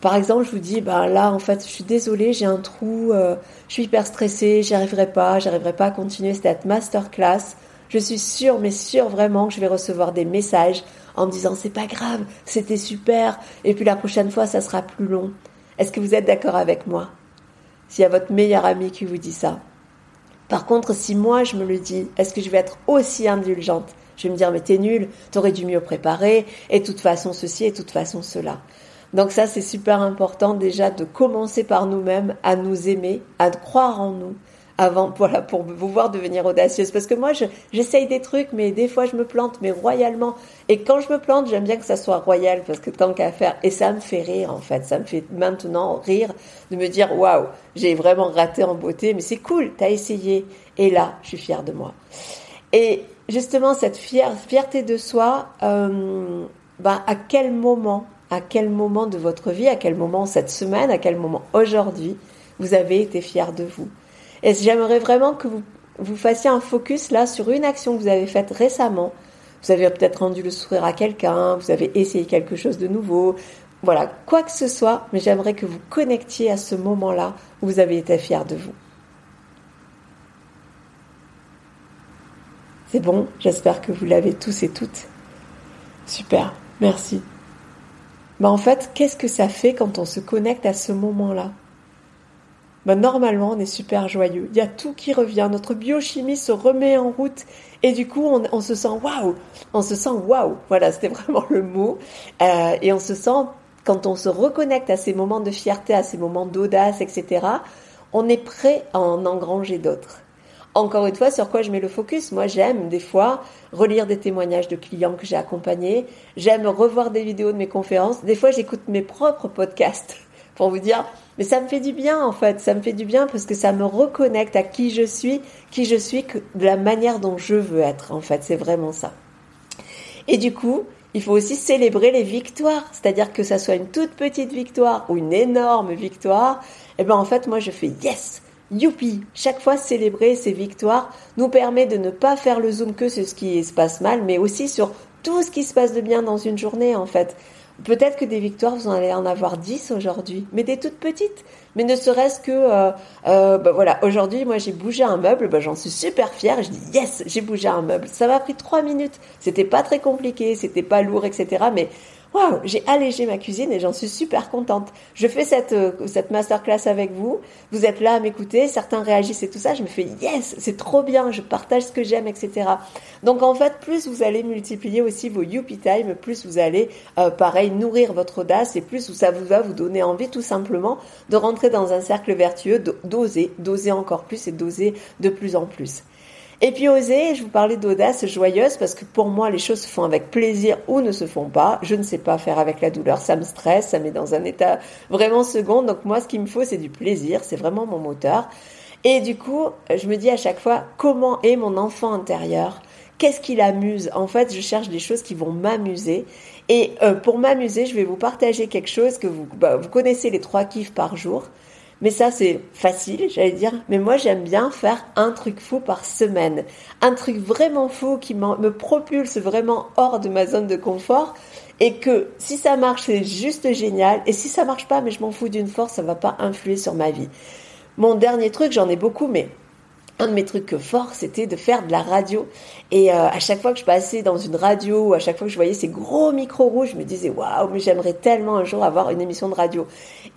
par 0.00 0.16
exemple, 0.16 0.44
je 0.44 0.50
vous 0.50 0.58
dis, 0.58 0.80
ben 0.80 1.06
là, 1.06 1.32
en 1.32 1.38
fait, 1.38 1.64
je 1.64 1.70
suis 1.70 1.84
désolée, 1.84 2.32
j'ai 2.32 2.44
un 2.44 2.58
trou, 2.58 3.12
euh, 3.12 3.36
je 3.68 3.74
suis 3.74 3.84
hyper 3.84 4.06
stressée, 4.06 4.62
j'y 4.62 4.74
arriverai 4.74 5.12
pas, 5.12 5.38
j'arriverai 5.38 5.72
pas 5.74 5.86
à 5.86 5.90
continuer 5.90 6.34
cette 6.34 6.64
masterclass. 6.64 7.56
Je 7.88 7.98
suis 7.98 8.18
sûre, 8.18 8.58
mais 8.58 8.70
sûre 8.70 9.08
vraiment 9.08 9.46
que 9.46 9.54
je 9.54 9.60
vais 9.60 9.66
recevoir 9.66 10.12
des 10.12 10.24
messages 10.24 10.82
en 11.16 11.26
me 11.26 11.30
disant, 11.30 11.54
c'est 11.54 11.70
pas 11.70 11.86
grave, 11.86 12.22
c'était 12.44 12.76
super, 12.76 13.38
et 13.62 13.74
puis 13.74 13.84
la 13.84 13.96
prochaine 13.96 14.30
fois, 14.30 14.46
ça 14.46 14.60
sera 14.60 14.82
plus 14.82 15.06
long. 15.06 15.30
Est-ce 15.78 15.92
que 15.92 16.00
vous 16.00 16.14
êtes 16.14 16.26
d'accord 16.26 16.56
avec 16.56 16.86
moi? 16.86 17.10
S'il 17.88 18.02
y 18.02 18.06
a 18.06 18.08
votre 18.08 18.32
meilleur 18.32 18.64
ami 18.64 18.90
qui 18.90 19.04
vous 19.04 19.18
dit 19.18 19.32
ça. 19.32 19.60
Par 20.48 20.66
contre, 20.66 20.94
si 20.94 21.14
moi 21.14 21.44
je 21.44 21.56
me 21.56 21.64
le 21.64 21.78
dis, 21.78 22.08
est-ce 22.16 22.34
que 22.34 22.40
je 22.40 22.50
vais 22.50 22.58
être 22.58 22.78
aussi 22.86 23.28
indulgente? 23.28 23.94
Je 24.16 24.24
vais 24.24 24.32
me 24.32 24.36
dire, 24.36 24.50
mais 24.50 24.60
t'es 24.60 24.78
nul, 24.78 25.08
t'aurais 25.30 25.52
dû 25.52 25.64
mieux 25.64 25.80
préparer, 25.80 26.46
et 26.70 26.80
de 26.80 26.84
toute 26.84 27.00
façon 27.00 27.32
ceci, 27.32 27.64
et 27.64 27.70
de 27.70 27.76
toute 27.76 27.90
façon 27.90 28.22
cela. 28.22 28.60
Donc 29.14 29.30
ça, 29.30 29.46
c'est 29.46 29.60
super 29.60 30.02
important 30.02 30.54
déjà 30.54 30.90
de 30.90 31.04
commencer 31.04 31.62
par 31.62 31.86
nous-mêmes 31.86 32.34
à 32.42 32.56
nous 32.56 32.88
aimer, 32.88 33.22
à 33.38 33.48
croire 33.50 34.00
en 34.00 34.10
nous, 34.10 34.34
avant, 34.76 35.10
voilà, 35.16 35.40
pour 35.40 35.64
pouvoir 35.64 36.10
devenir 36.10 36.44
audacieuse. 36.44 36.90
Parce 36.90 37.06
que 37.06 37.14
moi, 37.14 37.30
j'essaye 37.72 38.08
des 38.08 38.20
trucs, 38.20 38.52
mais 38.52 38.72
des 38.72 38.88
fois, 38.88 39.06
je 39.06 39.14
me 39.14 39.24
plante, 39.24 39.60
mais 39.62 39.70
royalement. 39.70 40.34
Et 40.68 40.82
quand 40.82 40.98
je 40.98 41.12
me 41.12 41.20
plante, 41.20 41.48
j'aime 41.48 41.62
bien 41.62 41.76
que 41.76 41.84
ça 41.84 41.96
soit 41.96 42.18
royal, 42.18 42.62
parce 42.66 42.80
que 42.80 42.90
tant 42.90 43.14
qu'à 43.14 43.30
faire, 43.30 43.54
et 43.62 43.70
ça 43.70 43.92
me 43.92 44.00
fait 44.00 44.22
rire, 44.22 44.52
en 44.52 44.58
fait. 44.58 44.84
Ça 44.84 44.98
me 44.98 45.04
fait 45.04 45.22
maintenant 45.30 46.00
rire 46.04 46.32
de 46.72 46.76
me 46.76 46.88
dire, 46.88 47.16
waouh, 47.16 47.46
j'ai 47.76 47.94
vraiment 47.94 48.30
raté 48.30 48.64
en 48.64 48.74
beauté, 48.74 49.14
mais 49.14 49.20
c'est 49.20 49.36
cool, 49.36 49.70
t'as 49.76 49.90
essayé. 49.90 50.44
Et 50.76 50.90
là, 50.90 51.14
je 51.22 51.28
suis 51.28 51.38
fière 51.38 51.62
de 51.62 51.70
moi. 51.70 51.94
Et 52.72 53.04
justement, 53.28 53.74
cette 53.74 53.96
fierté 53.96 54.82
de 54.82 54.96
soi, 54.96 55.50
euh, 55.62 56.46
ben, 56.80 57.00
à 57.06 57.14
quel 57.14 57.52
moment 57.52 58.06
à 58.34 58.40
quel 58.40 58.68
moment 58.68 59.06
de 59.06 59.18
votre 59.18 59.50
vie, 59.50 59.68
à 59.68 59.76
quel 59.76 59.94
moment 59.94 60.26
cette 60.26 60.50
semaine, 60.50 60.90
à 60.90 60.98
quel 60.98 61.16
moment 61.16 61.42
aujourd'hui, 61.52 62.16
vous 62.58 62.74
avez 62.74 63.00
été 63.00 63.20
fier 63.20 63.52
de 63.52 63.64
vous? 63.64 63.88
Et 64.42 64.54
j'aimerais 64.54 64.98
vraiment 64.98 65.34
que 65.34 65.48
vous, 65.48 65.62
vous 65.98 66.16
fassiez 66.16 66.50
un 66.50 66.60
focus 66.60 67.10
là 67.10 67.26
sur 67.26 67.50
une 67.50 67.64
action 67.64 67.96
que 67.96 68.02
vous 68.02 68.08
avez 68.08 68.26
faite 68.26 68.50
récemment? 68.50 69.12
Vous 69.62 69.72
avez 69.72 69.88
peut-être 69.88 70.18
rendu 70.18 70.42
le 70.42 70.50
sourire 70.50 70.84
à 70.84 70.92
quelqu'un, 70.92 71.56
vous 71.56 71.70
avez 71.70 71.90
essayé 71.98 72.26
quelque 72.26 72.56
chose 72.56 72.76
de 72.76 72.86
nouveau, 72.86 73.36
voilà, 73.82 74.10
quoi 74.26 74.42
que 74.42 74.50
ce 74.50 74.68
soit, 74.68 75.06
mais 75.12 75.20
j'aimerais 75.20 75.54
que 75.54 75.66
vous 75.66 75.80
connectiez 75.90 76.50
à 76.50 76.56
ce 76.56 76.74
moment-là 76.74 77.34
où 77.62 77.66
vous 77.66 77.78
avez 77.78 77.98
été 77.98 78.18
fier 78.18 78.44
de 78.44 78.56
vous. 78.56 78.72
C'est 82.88 83.00
bon, 83.00 83.26
j'espère 83.40 83.80
que 83.80 83.92
vous 83.92 84.06
l'avez 84.06 84.34
tous 84.34 84.62
et 84.62 84.68
toutes. 84.68 85.06
Super, 86.06 86.54
merci. 86.80 87.22
Mais 88.44 88.50
en 88.50 88.58
fait, 88.58 88.90
qu'est-ce 88.92 89.16
que 89.16 89.26
ça 89.26 89.48
fait 89.48 89.72
quand 89.72 89.96
on 89.96 90.04
se 90.04 90.20
connecte 90.20 90.66
à 90.66 90.74
ce 90.74 90.92
moment-là? 90.92 91.52
Ben, 92.84 93.00
Normalement, 93.00 93.52
on 93.52 93.58
est 93.58 93.64
super 93.64 94.06
joyeux. 94.06 94.50
Il 94.52 94.56
y 94.58 94.60
a 94.60 94.66
tout 94.66 94.92
qui 94.92 95.14
revient. 95.14 95.48
Notre 95.50 95.72
biochimie 95.72 96.36
se 96.36 96.52
remet 96.52 96.98
en 96.98 97.08
route. 97.08 97.46
Et 97.82 97.92
du 97.92 98.06
coup, 98.06 98.26
on, 98.26 98.60
se 98.60 98.74
sent 98.74 98.98
waouh 99.02 99.36
On 99.72 99.80
se 99.80 99.94
sent 99.94 100.10
waouh 100.10 100.58
Voilà, 100.68 100.92
c'était 100.92 101.08
vraiment 101.22 101.46
le 101.48 101.62
mot. 101.62 101.96
Euh, 102.42 102.76
et 102.82 102.92
on 102.92 103.00
se 103.00 103.14
sent, 103.14 103.46
quand 103.82 104.06
on 104.06 104.14
se 104.14 104.28
reconnecte 104.28 104.90
à 104.90 104.98
ces 104.98 105.14
moments 105.14 105.40
de 105.40 105.50
fierté, 105.50 105.94
à 105.94 106.02
ces 106.02 106.18
moments 106.18 106.44
d'audace, 106.44 107.00
etc., 107.00 107.46
on 108.12 108.28
est 108.28 108.44
prêt 108.44 108.84
à 108.92 109.00
en 109.00 109.24
engranger 109.24 109.78
d'autres. 109.78 110.23
Encore 110.74 111.06
une 111.06 111.14
fois, 111.14 111.30
sur 111.30 111.48
quoi 111.50 111.62
je 111.62 111.70
mets 111.70 111.80
le 111.80 111.88
focus 111.88 112.32
Moi, 112.32 112.46
j'aime 112.46 112.88
des 112.88 113.00
fois 113.00 113.42
relire 113.72 114.06
des 114.06 114.18
témoignages 114.18 114.68
de 114.68 114.76
clients 114.76 115.14
que 115.14 115.24
j'ai 115.24 115.36
accompagnés. 115.36 116.06
J'aime 116.36 116.66
revoir 116.66 117.10
des 117.10 117.22
vidéos 117.22 117.52
de 117.52 117.56
mes 117.56 117.68
conférences. 117.68 118.24
Des 118.24 118.34
fois, 118.34 118.50
j'écoute 118.50 118.80
mes 118.88 119.02
propres 119.02 119.48
podcasts 119.48 120.16
pour 120.56 120.70
vous 120.70 120.80
dire, 120.80 121.04
mais 121.38 121.44
ça 121.44 121.60
me 121.60 121.68
fait 121.68 121.80
du 121.80 121.92
bien 121.92 122.24
en 122.24 122.32
fait. 122.32 122.60
Ça 122.60 122.74
me 122.74 122.82
fait 122.82 122.92
du 122.92 123.04
bien 123.04 123.26
parce 123.26 123.46
que 123.46 123.54
ça 123.54 123.72
me 123.72 123.84
reconnecte 123.84 124.56
à 124.56 124.62
qui 124.62 124.90
je 124.90 125.04
suis, 125.04 125.40
qui 125.70 125.84
je 125.84 125.96
suis, 125.96 126.24
de 126.54 126.64
la 126.64 126.76
manière 126.76 127.20
dont 127.20 127.38
je 127.38 127.54
veux 127.54 127.80
être. 127.80 128.12
En 128.12 128.20
fait, 128.20 128.42
c'est 128.42 128.56
vraiment 128.56 128.92
ça. 128.92 129.12
Et 130.26 130.38
du 130.38 130.52
coup, 130.52 130.84
il 131.14 131.22
faut 131.22 131.32
aussi 131.32 131.54
célébrer 131.54 132.10
les 132.10 132.24
victoires. 132.24 132.84
C'est-à-dire 132.90 133.32
que 133.32 133.44
ça 133.44 133.58
soit 133.58 133.76
une 133.76 133.88
toute 133.88 134.10
petite 134.10 134.52
victoire 134.52 135.06
ou 135.08 135.16
une 135.16 135.32
énorme 135.32 135.92
victoire. 135.92 136.60
Et 136.98 137.02
eh 137.02 137.04
ben 137.04 137.14
en 137.14 137.24
fait, 137.24 137.46
moi, 137.46 137.60
je 137.60 137.70
fais 137.70 137.92
yes. 138.02 138.42
Youpi 138.74 139.20
Chaque 139.34 139.60
fois, 139.60 139.76
célébrer 139.76 140.34
ces 140.34 140.52
victoires 140.52 141.10
nous 141.36 141.48
permet 141.48 141.86
de 141.86 141.96
ne 141.96 142.10
pas 142.10 142.36
faire 142.36 142.60
le 142.60 142.70
zoom 142.70 142.94
que 142.94 143.08
sur 143.08 143.26
ce 143.26 143.34
qui 143.34 143.62
se 143.64 143.72
passe 143.72 144.00
mal, 144.00 144.22
mais 144.22 144.38
aussi 144.38 144.68
sur 144.68 144.92
tout 145.22 145.42
ce 145.42 145.50
qui 145.50 145.62
se 145.62 145.74
passe 145.74 145.94
de 145.94 146.00
bien 146.00 146.22
dans 146.22 146.36
une 146.36 146.58
journée, 146.58 146.96
en 146.96 147.06
fait. 147.06 147.36
Peut-être 147.82 148.16
que 148.16 148.24
des 148.24 148.38
victoires, 148.38 148.76
vous 148.76 148.86
en 148.86 148.92
allez 148.92 149.12
en 149.12 149.26
avoir 149.26 149.58
10 149.58 149.90
aujourd'hui, 149.96 150.46
mais 150.52 150.62
des 150.62 150.78
toutes 150.78 150.98
petites. 150.98 151.44
Mais 151.74 151.82
ne 151.82 151.96
serait-ce 151.96 152.38
que, 152.38 152.52
euh, 152.52 152.92
euh, 153.26 153.58
bah 153.58 153.72
voilà, 153.72 153.98
aujourd'hui, 154.02 154.44
moi 154.44 154.58
j'ai 154.58 154.70
bougé 154.70 155.02
un 155.02 155.16
meuble, 155.16 155.48
bah, 155.48 155.58
j'en 155.58 155.74
suis 155.74 155.90
super 155.90 156.28
fière. 156.32 156.62
Je 156.62 156.70
dis 156.70 156.80
yes, 156.92 157.24
j'ai 157.26 157.40
bougé 157.40 157.66
un 157.66 157.82
meuble. 157.82 158.06
Ça 158.06 158.28
m'a 158.28 158.38
pris 158.38 158.54
3 158.54 158.82
minutes. 158.82 159.18
C'était 159.40 159.64
pas 159.64 159.82
très 159.82 159.98
compliqué, 159.98 160.54
c'était 160.54 160.84
pas 160.84 161.02
lourd, 161.02 161.24
etc. 161.24 161.64
Mais 161.74 161.88
waouh, 162.34 162.60
j'ai 162.64 162.82
allégé 162.86 163.24
ma 163.24 163.38
cuisine 163.38 163.72
et 163.72 163.80
j'en 163.80 163.92
suis 163.92 164.08
super 164.08 164.50
contente. 164.50 164.88
Je 165.14 165.26
fais 165.28 165.44
cette, 165.44 165.72
euh, 165.72 165.92
cette 166.06 166.30
masterclass 166.30 166.86
avec 166.86 167.12
vous. 167.12 167.40
Vous 167.72 167.86
êtes 167.86 168.00
là 168.00 168.14
à 168.14 168.20
m'écouter. 168.20 168.68
Certains 168.68 169.02
réagissent 169.02 169.42
et 169.42 169.48
tout 169.48 169.58
ça. 169.58 169.74
Je 169.74 169.82
me 169.82 169.86
fais 169.86 170.06
yes, 170.20 170.56
c'est 170.58 170.76
trop 170.76 171.02
bien. 171.02 171.30
Je 171.30 171.40
partage 171.40 171.84
ce 171.84 171.92
que 171.92 172.02
j'aime, 172.02 172.26
etc. 172.26 172.68
Donc 173.22 173.42
en 173.42 173.54
fait, 173.54 173.74
plus 173.80 174.06
vous 174.06 174.22
allez 174.22 174.42
multiplier 174.42 175.00
aussi 175.00 175.28
vos 175.28 175.42
Youpi 175.42 175.78
Time, 175.78 176.14
plus 176.14 176.44
vous 176.44 176.58
allez, 176.58 176.90
euh, 177.18 177.30
pareil, 177.30 177.70
nourrir 177.70 178.12
votre 178.12 178.42
audace 178.42 178.76
et 178.76 178.80
plus 178.80 179.12
ça 179.14 179.30
vous 179.30 179.44
va 179.44 179.60
vous 179.60 179.72
donner 179.72 180.02
envie 180.02 180.28
tout 180.28 180.42
simplement 180.42 180.98
de 181.30 181.36
rentrer 181.36 181.70
dans 181.70 181.92
un 181.92 182.00
cercle 182.00 182.34
vertueux, 182.34 182.82
d'oser, 183.04 183.52
d'oser 183.58 183.92
encore 183.92 184.24
plus 184.24 184.48
et 184.48 184.52
d'oser 184.52 184.94
de 185.20 185.28
plus 185.28 185.56
en 185.56 185.66
plus. 185.66 186.02
Et 186.66 186.72
puis 186.72 186.88
oser, 186.88 187.34
je 187.34 187.42
vous 187.42 187.50
parlais 187.50 187.76
d'audace 187.76 188.24
joyeuse 188.24 188.78
parce 188.78 188.94
que 188.94 189.04
pour 189.04 189.26
moi 189.26 189.50
les 189.50 189.58
choses 189.58 189.82
se 189.82 189.86
font 189.86 190.02
avec 190.02 190.30
plaisir 190.30 190.78
ou 190.88 191.02
ne 191.02 191.12
se 191.12 191.26
font 191.26 191.50
pas. 191.50 191.78
Je 191.82 191.94
ne 191.94 192.02
sais 192.02 192.16
pas 192.16 192.38
faire 192.38 192.58
avec 192.58 192.80
la 192.80 192.88
douleur, 192.88 193.18
ça 193.18 193.36
me 193.36 193.42
stresse, 193.42 193.88
ça 193.88 193.98
met 193.98 194.12
dans 194.12 194.32
un 194.32 194.44
état 194.44 194.78
vraiment 195.10 195.44
second. 195.44 195.82
Donc 195.82 196.06
moi 196.06 196.22
ce 196.22 196.26
qu'il 196.26 196.40
me 196.40 196.46
faut 196.46 196.64
c'est 196.64 196.78
du 196.78 196.88
plaisir, 196.88 197.44
c'est 197.44 197.56
vraiment 197.56 197.84
mon 197.84 197.98
moteur. 197.98 198.48
Et 199.04 199.20
du 199.20 199.36
coup, 199.36 199.66
je 199.94 200.06
me 200.06 200.16
dis 200.16 200.30
à 200.30 200.38
chaque 200.38 200.58
fois 200.58 200.84
comment 200.96 201.38
est 201.42 201.56
mon 201.56 201.76
enfant 201.76 202.14
intérieur? 202.14 202.80
Qu'est-ce 203.18 203.42
qui 203.42 203.56
l'amuse? 203.56 204.10
En 204.14 204.26
fait, 204.26 204.50
je 204.54 204.62
cherche 204.62 204.88
des 204.88 205.00
choses 205.00 205.20
qui 205.20 205.34
vont 205.34 205.52
m'amuser. 205.52 206.24
Et 206.70 206.92
euh, 207.02 207.12
pour 207.12 207.38
m'amuser, 207.38 207.84
je 207.84 207.94
vais 207.94 208.04
vous 208.04 208.16
partager 208.16 208.68
quelque 208.68 208.88
chose 208.88 209.18
que 209.18 209.26
vous, 209.26 209.46
bah, 209.54 209.76
vous 209.76 209.90
connaissez 209.90 210.30
les 210.30 210.40
trois 210.40 210.64
kiffs 210.64 210.94
par 210.94 211.14
jour. 211.14 211.44
Mais 212.04 212.10
ça, 212.10 212.30
c'est 212.30 212.60
facile, 212.74 213.30
j'allais 213.30 213.52
dire. 213.52 213.72
Mais 213.88 213.98
moi, 213.98 214.18
j'aime 214.18 214.44
bien 214.44 214.70
faire 214.70 215.06
un 215.16 215.32
truc 215.32 215.58
fou 215.58 215.80
par 215.80 216.04
semaine. 216.04 216.64
Un 217.00 217.14
truc 217.14 217.38
vraiment 217.38 217.88
fou 217.88 218.18
qui 218.18 218.34
me 218.34 218.68
propulse 218.68 219.38
vraiment 219.38 219.86
hors 219.96 220.20
de 220.20 220.28
ma 220.28 220.44
zone 220.46 220.66
de 220.66 220.76
confort. 220.76 221.32
Et 221.80 221.94
que 221.94 222.28
si 222.36 222.58
ça 222.58 222.76
marche, 222.76 223.04
c'est 223.06 223.24
juste 223.24 223.72
génial. 223.72 224.20
Et 224.26 224.34
si 224.34 224.50
ça 224.50 224.66
marche 224.66 224.86
pas, 224.86 225.00
mais 225.00 225.12
je 225.12 225.20
m'en 225.20 225.30
fous 225.30 225.48
d'une 225.48 225.66
force, 225.66 225.94
ça 225.94 226.02
va 226.02 226.14
pas 226.14 226.36
influer 226.40 226.76
sur 226.76 226.92
ma 226.92 227.10
vie. 227.10 227.30
Mon 227.96 228.16
dernier 228.16 228.50
truc, 228.50 228.70
j'en 228.70 228.90
ai 228.90 228.96
beaucoup, 228.96 229.26
mais 229.26 229.48
un 230.18 230.28
de 230.28 230.32
mes 230.32 230.44
trucs 230.44 230.76
forts, 230.78 231.12
c'était 231.12 231.46
de 231.46 231.56
faire 231.56 231.84
de 231.86 231.90
la 231.90 232.02
radio. 232.02 232.46
Et 232.90 233.12
euh, 233.12 233.28
à 233.28 233.40
chaque 233.40 233.60
fois 233.60 233.72
que 233.72 233.78
je 233.78 233.84
passais 233.84 234.22
dans 234.22 234.36
une 234.36 234.54
radio, 234.54 235.12
à 235.14 235.18
chaque 235.18 235.36
fois 235.36 235.46
que 235.46 235.50
je 235.50 235.56
voyais 235.56 235.74
ces 235.74 235.88
gros 235.88 236.30
micros 236.30 236.68
rouges, 236.68 236.90
je 236.92 236.96
me 236.96 237.04
disais 237.04 237.30
waouh, 237.30 237.68
mais 237.72 237.80
j'aimerais 237.80 238.12
tellement 238.12 238.56
un 238.56 238.64
jour 238.64 238.84
avoir 238.84 239.10
une 239.10 239.20
émission 239.20 239.48
de 239.48 239.54
radio. 239.54 239.86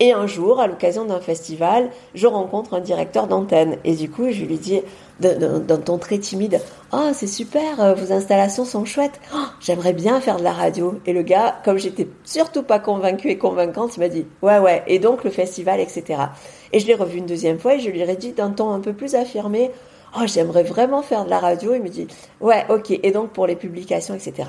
Et 0.00 0.12
un 0.12 0.26
jour, 0.26 0.60
à 0.60 0.66
l'occasion 0.66 1.04
d'un 1.04 1.20
festival, 1.20 1.90
je 2.14 2.26
rencontre 2.26 2.74
un 2.74 2.80
directeur 2.80 3.28
d'antenne. 3.28 3.76
Et 3.84 3.94
du 3.94 4.10
coup, 4.10 4.30
je 4.30 4.44
lui 4.44 4.58
dis 4.58 4.82
d'un 5.20 5.78
ton 5.78 5.98
très 5.98 6.18
timide, 6.18 6.60
oh 6.92 7.10
c'est 7.12 7.26
super, 7.26 7.80
euh, 7.80 7.94
vos 7.94 8.12
installations 8.12 8.64
sont 8.64 8.84
chouettes. 8.84 9.20
Oh, 9.34 9.46
j'aimerais 9.60 9.92
bien 9.92 10.20
faire 10.20 10.36
de 10.36 10.44
la 10.44 10.52
radio. 10.52 11.00
Et 11.06 11.12
le 11.12 11.22
gars, 11.22 11.56
comme 11.64 11.78
j'étais 11.78 12.08
surtout 12.24 12.62
pas 12.62 12.78
convaincu 12.78 13.28
et 13.28 13.38
convaincante, 13.38 13.96
il 13.96 14.00
m'a 14.00 14.08
dit 14.08 14.26
ouais 14.42 14.58
ouais. 14.58 14.82
Et 14.86 14.98
donc 14.98 15.24
le 15.24 15.30
festival, 15.30 15.80
etc. 15.80 16.22
Et 16.72 16.80
je 16.80 16.86
l'ai 16.86 16.94
revu 16.94 17.18
une 17.18 17.26
deuxième 17.26 17.58
fois 17.58 17.74
et 17.74 17.80
je 17.80 17.90
lui 17.90 18.00
ai 18.00 18.16
dit 18.16 18.32
d'un 18.32 18.50
ton 18.50 18.70
un 18.72 18.80
peu 18.80 18.92
plus 18.92 19.14
affirmé, 19.14 19.70
oh 20.16 20.22
j'aimerais 20.26 20.62
vraiment 20.62 21.02
faire 21.02 21.24
de 21.24 21.30
la 21.30 21.38
radio. 21.38 21.74
Il 21.74 21.82
me 21.82 21.88
dit 21.88 22.06
ouais 22.40 22.64
ok. 22.68 22.90
Et 22.90 23.10
donc 23.10 23.30
pour 23.30 23.46
les 23.46 23.56
publications, 23.56 24.14
etc. 24.14 24.48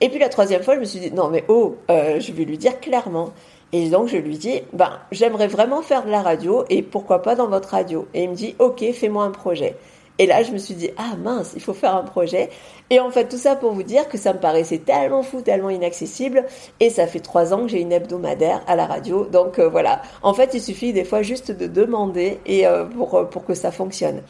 Et 0.00 0.08
puis 0.08 0.18
la 0.18 0.28
troisième 0.28 0.62
fois, 0.62 0.74
je 0.74 0.80
me 0.80 0.84
suis 0.84 1.00
dit 1.00 1.12
non 1.12 1.28
mais 1.28 1.44
oh, 1.48 1.76
euh, 1.90 2.20
je 2.20 2.32
vais 2.32 2.44
lui 2.44 2.58
dire 2.58 2.80
clairement. 2.80 3.30
Et 3.72 3.88
donc 3.88 4.08
je 4.08 4.16
lui 4.16 4.36
dis 4.36 4.62
ben 4.72 4.98
j'aimerais 5.12 5.46
vraiment 5.46 5.82
faire 5.82 6.04
de 6.04 6.10
la 6.10 6.22
radio 6.22 6.64
et 6.70 6.82
pourquoi 6.82 7.22
pas 7.22 7.34
dans 7.34 7.48
votre 7.48 7.70
radio. 7.70 8.08
Et 8.14 8.24
il 8.24 8.30
me 8.30 8.34
dit 8.34 8.54
ok 8.58 8.84
fais-moi 8.92 9.24
un 9.24 9.30
projet. 9.30 9.76
Et 10.20 10.26
là, 10.26 10.42
je 10.42 10.52
me 10.52 10.58
suis 10.58 10.74
dit, 10.74 10.90
ah 10.98 11.16
mince, 11.16 11.52
il 11.56 11.62
faut 11.62 11.72
faire 11.72 11.94
un 11.94 12.02
projet. 12.02 12.50
Et 12.90 13.00
en 13.00 13.10
fait, 13.10 13.26
tout 13.26 13.38
ça 13.38 13.56
pour 13.56 13.72
vous 13.72 13.82
dire 13.82 14.06
que 14.06 14.18
ça 14.18 14.34
me 14.34 14.38
paraissait 14.38 14.76
tellement 14.76 15.22
fou, 15.22 15.40
tellement 15.40 15.70
inaccessible. 15.70 16.44
Et 16.78 16.90
ça 16.90 17.06
fait 17.06 17.20
trois 17.20 17.54
ans 17.54 17.62
que 17.62 17.68
j'ai 17.68 17.80
une 17.80 17.90
hebdomadaire 17.90 18.60
à 18.66 18.76
la 18.76 18.84
radio. 18.84 19.24
Donc 19.24 19.58
euh, 19.58 19.70
voilà. 19.70 20.02
En 20.22 20.34
fait, 20.34 20.52
il 20.52 20.60
suffit 20.60 20.92
des 20.92 21.04
fois 21.04 21.22
juste 21.22 21.52
de 21.52 21.66
demander 21.66 22.38
et 22.44 22.66
euh, 22.66 22.84
euh, 22.84 23.24
pour 23.24 23.46
que 23.46 23.54
ça 23.54 23.72
fonctionne. 23.72 24.20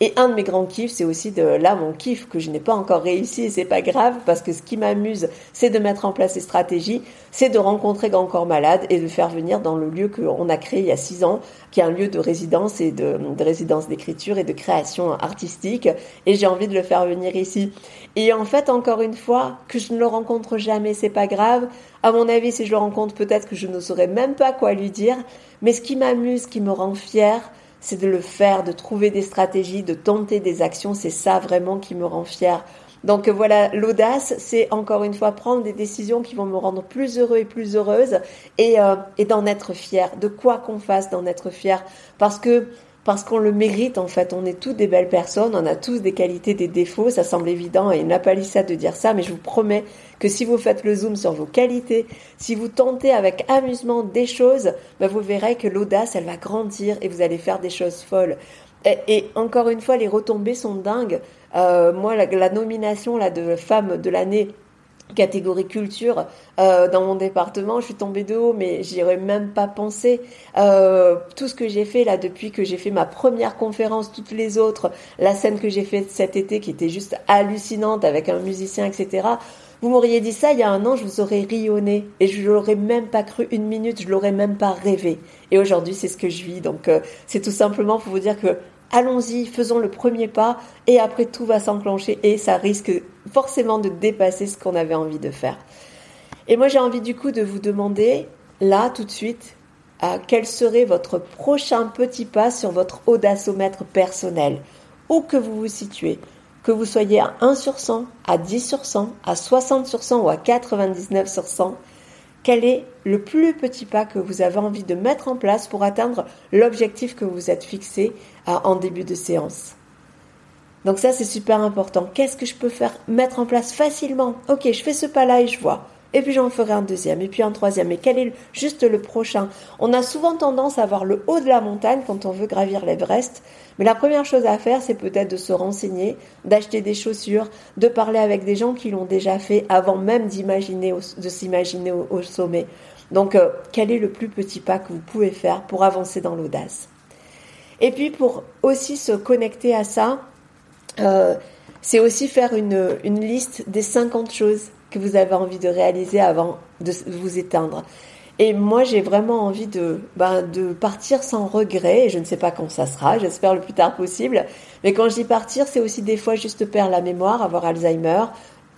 Et 0.00 0.12
un 0.16 0.28
de 0.28 0.34
mes 0.34 0.44
grands 0.44 0.64
kiffs, 0.64 0.92
c'est 0.92 1.04
aussi 1.04 1.32
de 1.32 1.42
là 1.42 1.74
mon 1.74 1.92
kiff 1.92 2.28
que 2.28 2.38
je 2.38 2.50
n'ai 2.50 2.60
pas 2.60 2.74
encore 2.74 3.02
réussi 3.02 3.42
et 3.42 3.50
c'est 3.50 3.64
pas 3.64 3.82
grave 3.82 4.14
parce 4.24 4.42
que 4.42 4.52
ce 4.52 4.62
qui 4.62 4.76
m'amuse, 4.76 5.28
c'est 5.52 5.70
de 5.70 5.78
mettre 5.80 6.04
en 6.04 6.12
place 6.12 6.34
ces 6.34 6.40
stratégies, 6.40 7.02
c'est 7.32 7.48
de 7.48 7.58
rencontrer 7.58 8.08
Grand 8.08 8.26
Corps 8.26 8.46
Malade 8.46 8.86
et 8.90 9.00
de 9.00 9.08
faire 9.08 9.28
venir 9.28 9.58
dans 9.58 9.74
le 9.74 9.90
lieu 9.90 10.08
qu'on 10.08 10.48
a 10.48 10.56
créé 10.56 10.80
il 10.80 10.86
y 10.86 10.92
a 10.92 10.96
six 10.96 11.24
ans, 11.24 11.40
qui 11.72 11.80
est 11.80 11.82
un 11.82 11.90
lieu 11.90 12.06
de 12.06 12.20
résidence 12.20 12.80
et 12.80 12.92
de, 12.92 13.18
de 13.18 13.44
résidence 13.44 13.88
d'écriture 13.88 14.38
et 14.38 14.44
de 14.44 14.52
création 14.52 15.14
artistique. 15.14 15.88
Et 16.26 16.34
j'ai 16.34 16.46
envie 16.46 16.68
de 16.68 16.74
le 16.74 16.82
faire 16.82 17.04
venir 17.04 17.34
ici. 17.34 17.72
Et 18.14 18.32
en 18.32 18.44
fait, 18.44 18.70
encore 18.70 19.02
une 19.02 19.14
fois, 19.14 19.58
que 19.66 19.80
je 19.80 19.92
ne 19.92 19.98
le 19.98 20.06
rencontre 20.06 20.58
jamais, 20.58 20.94
c'est 20.94 21.10
pas 21.10 21.26
grave. 21.26 21.66
À 22.04 22.12
mon 22.12 22.28
avis, 22.28 22.52
si 22.52 22.66
je 22.66 22.70
le 22.70 22.76
rencontre, 22.76 23.14
peut-être 23.14 23.48
que 23.48 23.56
je 23.56 23.66
ne 23.66 23.80
saurais 23.80 24.06
même 24.06 24.34
pas 24.34 24.52
quoi 24.52 24.74
lui 24.74 24.90
dire. 24.90 25.16
Mais 25.60 25.72
ce 25.72 25.80
qui 25.80 25.96
m'amuse, 25.96 26.46
qui 26.46 26.60
me 26.60 26.70
rend 26.70 26.94
fière, 26.94 27.50
c'est 27.80 28.00
de 28.00 28.08
le 28.08 28.20
faire, 28.20 28.64
de 28.64 28.72
trouver 28.72 29.10
des 29.10 29.22
stratégies, 29.22 29.82
de 29.82 29.94
tenter 29.94 30.40
des 30.40 30.62
actions. 30.62 30.94
C'est 30.94 31.10
ça 31.10 31.38
vraiment 31.38 31.78
qui 31.78 31.94
me 31.94 32.06
rend 32.06 32.24
fière. 32.24 32.64
Donc 33.04 33.28
voilà, 33.28 33.68
l'audace, 33.74 34.34
c'est 34.38 34.72
encore 34.72 35.04
une 35.04 35.14
fois 35.14 35.32
prendre 35.32 35.62
des 35.62 35.72
décisions 35.72 36.20
qui 36.20 36.34
vont 36.34 36.46
me 36.46 36.56
rendre 36.56 36.82
plus 36.82 37.18
heureux 37.18 37.38
et 37.38 37.44
plus 37.44 37.76
heureuse 37.76 38.18
et, 38.58 38.80
euh, 38.80 38.96
et 39.18 39.24
d'en 39.24 39.46
être 39.46 39.72
fière. 39.72 40.16
De 40.16 40.26
quoi 40.28 40.58
qu'on 40.58 40.78
fasse, 40.80 41.08
d'en 41.10 41.24
être 41.24 41.50
fière. 41.50 41.84
Parce 42.18 42.40
que 42.40 42.68
parce 43.08 43.24
qu'on 43.24 43.38
le 43.38 43.52
mérite 43.52 43.96
en 43.96 44.06
fait. 44.06 44.34
On 44.34 44.44
est 44.44 44.60
tous 44.60 44.74
des 44.74 44.86
belles 44.86 45.08
personnes, 45.08 45.54
on 45.54 45.64
a 45.64 45.76
tous 45.76 46.02
des 46.02 46.12
qualités, 46.12 46.52
des 46.52 46.68
défauts. 46.68 47.08
Ça 47.08 47.24
semble 47.24 47.48
évident 47.48 47.90
et 47.90 48.00
une 48.00 48.18
palissade 48.18 48.66
de 48.66 48.74
dire 48.74 48.94
ça, 48.94 49.14
mais 49.14 49.22
je 49.22 49.30
vous 49.30 49.38
promets 49.38 49.84
que 50.18 50.28
si 50.28 50.44
vous 50.44 50.58
faites 50.58 50.84
le 50.84 50.94
zoom 50.94 51.16
sur 51.16 51.32
vos 51.32 51.46
qualités, 51.46 52.04
si 52.36 52.54
vous 52.54 52.68
tentez 52.68 53.10
avec 53.10 53.46
amusement 53.48 54.02
des 54.02 54.26
choses, 54.26 54.72
ben 55.00 55.08
vous 55.08 55.20
verrez 55.20 55.54
que 55.54 55.66
l'audace, 55.66 56.16
elle 56.16 56.24
va 56.24 56.36
grandir 56.36 56.98
et 57.00 57.08
vous 57.08 57.22
allez 57.22 57.38
faire 57.38 57.60
des 57.60 57.70
choses 57.70 58.02
folles. 58.02 58.36
Et, 58.84 59.24
encore 59.36 59.70
une 59.70 59.80
fois, 59.80 59.96
les 59.96 60.06
retombées 60.06 60.54
sont 60.54 60.74
dingues. 60.74 61.20
Euh, 61.56 61.94
moi, 61.94 62.14
la, 62.14 62.26
la, 62.26 62.50
nomination 62.50 63.16
là 63.16 63.30
de 63.30 63.56
femme 63.56 63.96
de 63.96 64.10
l'année 64.10 64.48
catégorie 65.14 65.66
culture 65.66 66.26
euh, 66.58 66.88
dans 66.88 67.02
mon 67.02 67.14
département, 67.14 67.80
je 67.80 67.86
suis 67.86 67.94
tombée 67.94 68.24
de 68.24 68.36
haut, 68.36 68.52
mais 68.52 68.82
j'y 68.82 69.02
aurais 69.02 69.16
même 69.16 69.50
pas 69.50 69.66
pensé. 69.66 70.20
Euh, 70.56 71.16
tout 71.36 71.48
ce 71.48 71.54
que 71.54 71.68
j'ai 71.68 71.84
fait 71.84 72.04
là 72.04 72.16
depuis 72.16 72.50
que 72.50 72.64
j'ai 72.64 72.76
fait 72.76 72.90
ma 72.90 73.06
première 73.06 73.56
conférence, 73.56 74.12
toutes 74.12 74.32
les 74.32 74.58
autres, 74.58 74.90
la 75.18 75.34
scène 75.34 75.58
que 75.58 75.68
j'ai 75.68 75.84
faite 75.84 76.10
cet 76.10 76.36
été 76.36 76.60
qui 76.60 76.70
était 76.70 76.88
juste 76.88 77.16
hallucinante 77.28 78.04
avec 78.04 78.28
un 78.28 78.38
musicien, 78.38 78.86
etc. 78.86 79.28
Vous 79.80 79.90
m'auriez 79.90 80.20
dit 80.20 80.32
ça 80.32 80.50
il 80.52 80.58
y 80.58 80.64
a 80.64 80.70
un 80.70 80.84
an, 80.86 80.96
je 80.96 81.04
vous 81.04 81.20
aurais 81.20 81.42
rionné 81.42 82.04
et 82.18 82.26
je 82.26 82.42
l'aurais 82.42 82.74
même 82.74 83.06
pas 83.06 83.22
cru 83.22 83.46
une 83.52 83.64
minute, 83.64 84.02
je 84.02 84.08
l'aurais 84.08 84.32
même 84.32 84.56
pas 84.56 84.72
rêvé. 84.72 85.20
Et 85.52 85.58
aujourd'hui, 85.58 85.94
c'est 85.94 86.08
ce 86.08 86.16
que 86.16 86.28
je 86.28 86.42
vis. 86.42 86.60
Donc, 86.60 86.88
euh, 86.88 87.00
c'est 87.28 87.40
tout 87.40 87.52
simplement 87.52 87.98
pour 87.98 88.12
vous 88.12 88.18
dire 88.18 88.40
que 88.40 88.56
allons-y, 88.92 89.46
faisons 89.46 89.78
le 89.78 89.90
premier 89.90 90.28
pas 90.28 90.58
et 90.86 90.98
après 90.98 91.26
tout 91.26 91.46
va 91.46 91.60
s'enclencher 91.60 92.18
et 92.22 92.38
ça 92.38 92.56
risque 92.56 92.92
forcément 93.32 93.78
de 93.78 93.88
dépasser 93.88 94.46
ce 94.46 94.58
qu'on 94.58 94.74
avait 94.74 94.94
envie 94.94 95.18
de 95.18 95.30
faire. 95.30 95.58
Et 96.46 96.56
moi 96.56 96.68
j'ai 96.68 96.78
envie 96.78 97.00
du 97.00 97.14
coup 97.14 97.30
de 97.30 97.42
vous 97.42 97.58
demander 97.58 98.28
là 98.60 98.90
tout 98.90 99.04
de 99.04 99.10
suite 99.10 99.56
à 100.00 100.18
quel 100.18 100.46
serait 100.46 100.84
votre 100.84 101.18
prochain 101.18 101.86
petit 101.86 102.24
pas 102.24 102.50
sur 102.50 102.70
votre 102.70 103.00
audacomètre 103.06 103.84
personnel, 103.84 104.62
où 105.08 105.20
que 105.22 105.36
vous 105.36 105.56
vous 105.56 105.68
situez, 105.68 106.18
que 106.62 106.72
vous 106.72 106.84
soyez 106.84 107.20
à 107.20 107.34
1 107.40 107.54
sur 107.54 107.78
100, 107.78 108.04
à 108.26 108.38
10 108.38 108.60
sur 108.60 108.84
100, 108.84 109.12
à 109.24 109.34
60 109.34 109.86
sur 109.86 110.02
100 110.02 110.20
ou 110.20 110.28
à 110.28 110.36
99 110.36 111.28
sur 111.28 111.46
100, 111.46 111.76
quel 112.48 112.64
est 112.64 112.86
le 113.04 113.20
plus 113.20 113.52
petit 113.52 113.84
pas 113.84 114.06
que 114.06 114.18
vous 114.18 114.40
avez 114.40 114.56
envie 114.56 114.82
de 114.82 114.94
mettre 114.94 115.28
en 115.28 115.36
place 115.36 115.68
pour 115.68 115.82
atteindre 115.82 116.24
l'objectif 116.50 117.14
que 117.14 117.26
vous 117.26 117.50
êtes 117.50 117.62
fixé 117.62 118.14
en 118.46 118.74
début 118.76 119.04
de 119.04 119.14
séance 119.14 119.74
Donc 120.86 120.98
ça, 120.98 121.12
c'est 121.12 121.26
super 121.26 121.60
important. 121.60 122.08
Qu'est-ce 122.14 122.38
que 122.38 122.46
je 122.46 122.54
peux 122.54 122.70
faire, 122.70 122.94
mettre 123.06 123.38
en 123.38 123.44
place 123.44 123.74
facilement? 123.74 124.34
Ok, 124.48 124.66
je 124.72 124.82
fais 124.82 124.94
ce 124.94 125.04
pas-là 125.04 125.42
et 125.42 125.46
je 125.46 125.60
vois. 125.60 125.86
Et 126.14 126.22
puis 126.22 126.32
j'en 126.32 126.48
ferai 126.48 126.72
un 126.72 126.82
deuxième, 126.82 127.20
et 127.20 127.28
puis 127.28 127.42
un 127.42 127.52
troisième. 127.52 127.92
Et 127.92 127.98
quel 127.98 128.18
est 128.18 128.32
juste 128.52 128.82
le 128.82 129.00
prochain? 129.00 129.48
On 129.78 129.92
a 129.92 130.02
souvent 130.02 130.36
tendance 130.36 130.78
à 130.78 130.86
voir 130.86 131.04
le 131.04 131.22
haut 131.26 131.40
de 131.40 131.46
la 131.46 131.60
montagne 131.60 132.00
quand 132.06 132.24
on 132.24 132.30
veut 132.30 132.46
gravir 132.46 132.86
l'Everest. 132.86 133.42
Mais 133.78 133.84
la 133.84 133.94
première 133.94 134.24
chose 134.24 134.46
à 134.46 134.58
faire, 134.58 134.80
c'est 134.80 134.94
peut-être 134.94 135.30
de 135.30 135.36
se 135.36 135.52
renseigner, 135.52 136.16
d'acheter 136.46 136.80
des 136.80 136.94
chaussures, 136.94 137.48
de 137.76 137.88
parler 137.88 138.18
avec 138.18 138.44
des 138.44 138.56
gens 138.56 138.72
qui 138.72 138.90
l'ont 138.90 139.04
déjà 139.04 139.38
fait 139.38 139.66
avant 139.68 139.96
même 139.96 140.28
d'imaginer, 140.28 140.92
de 140.92 141.28
s'imaginer 141.28 141.92
au, 141.92 142.22
sommet. 142.22 142.66
Donc, 143.10 143.34
euh, 143.34 143.50
quel 143.72 143.90
est 143.90 143.98
le 143.98 144.10
plus 144.10 144.28
petit 144.28 144.60
pas 144.60 144.78
que 144.78 144.92
vous 144.92 145.00
pouvez 145.00 145.30
faire 145.30 145.62
pour 145.62 145.84
avancer 145.84 146.22
dans 146.22 146.34
l'audace? 146.34 146.88
Et 147.80 147.92
puis, 147.92 148.10
pour 148.10 148.44
aussi 148.62 148.96
se 148.96 149.12
connecter 149.12 149.74
à 149.74 149.84
ça, 149.84 150.20
euh, 151.00 151.34
c'est 151.82 152.00
aussi 152.00 152.28
faire 152.28 152.54
une, 152.54 152.96
une 153.04 153.20
liste 153.20 153.68
des 153.68 153.82
50 153.82 154.32
choses 154.32 154.70
que 154.90 154.98
vous 154.98 155.16
avez 155.16 155.34
envie 155.34 155.58
de 155.58 155.68
réaliser 155.68 156.20
avant 156.20 156.58
de 156.80 156.92
vous 157.06 157.38
éteindre. 157.38 157.84
Et 158.40 158.52
moi, 158.52 158.84
j'ai 158.84 159.00
vraiment 159.00 159.40
envie 159.40 159.66
de, 159.66 160.00
ben, 160.16 160.42
de 160.42 160.72
partir 160.72 161.24
sans 161.24 161.46
regret. 161.46 162.06
Et 162.06 162.08
je 162.08 162.18
ne 162.18 162.24
sais 162.24 162.36
pas 162.36 162.52
quand 162.52 162.70
ça 162.70 162.86
sera. 162.86 163.18
J'espère 163.18 163.54
le 163.54 163.60
plus 163.60 163.72
tard 163.72 163.96
possible. 163.96 164.46
Mais 164.84 164.92
quand 164.92 165.08
je 165.08 165.14
dis 165.14 165.24
partir, 165.24 165.66
c'est 165.66 165.80
aussi 165.80 166.02
des 166.02 166.16
fois 166.16 166.36
juste 166.36 166.64
perdre 166.70 166.92
la 166.92 167.00
mémoire, 167.00 167.42
avoir 167.42 167.64
Alzheimer, 167.64 168.26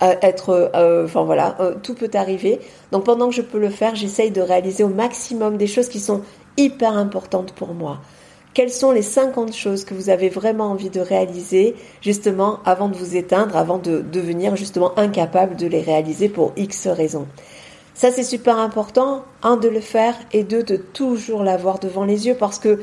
euh, 0.01 0.15
être, 0.23 0.71
euh, 0.73 1.05
enfin 1.05 1.23
voilà, 1.23 1.57
euh, 1.59 1.75
tout 1.81 1.93
peut 1.93 2.09
arriver. 2.15 2.59
Donc 2.91 3.03
pendant 3.03 3.29
que 3.29 3.35
je 3.35 3.43
peux 3.43 3.59
le 3.59 3.69
faire, 3.69 3.93
j'essaye 3.93 4.31
de 4.31 4.41
réaliser 4.41 4.83
au 4.83 4.89
maximum 4.89 5.57
des 5.57 5.67
choses 5.67 5.89
qui 5.89 5.99
sont 5.99 6.21
hyper 6.57 6.97
importantes 6.97 7.53
pour 7.53 7.75
moi. 7.75 7.99
Quelles 8.53 8.71
sont 8.71 8.91
les 8.91 9.01
50 9.01 9.53
choses 9.53 9.85
que 9.85 9.93
vous 9.93 10.09
avez 10.09 10.27
vraiment 10.27 10.71
envie 10.71 10.89
de 10.89 10.99
réaliser 10.99 11.73
justement 12.01 12.59
avant 12.65 12.89
de 12.89 12.97
vous 12.97 13.15
éteindre, 13.15 13.55
avant 13.55 13.77
de 13.77 14.01
devenir 14.01 14.57
justement 14.57 14.97
incapable 14.99 15.55
de 15.55 15.67
les 15.67 15.81
réaliser 15.81 16.27
pour 16.27 16.51
X 16.57 16.87
raisons? 16.87 17.27
Ça 17.93 18.11
c'est 18.11 18.23
super 18.23 18.57
important, 18.57 19.23
un 19.41 19.55
de 19.55 19.69
le 19.69 19.79
faire 19.79 20.15
et 20.33 20.43
deux 20.43 20.63
de 20.63 20.75
toujours 20.75 21.43
l'avoir 21.43 21.79
devant 21.79 22.03
les 22.03 22.27
yeux 22.27 22.35
parce 22.35 22.59
que 22.59 22.81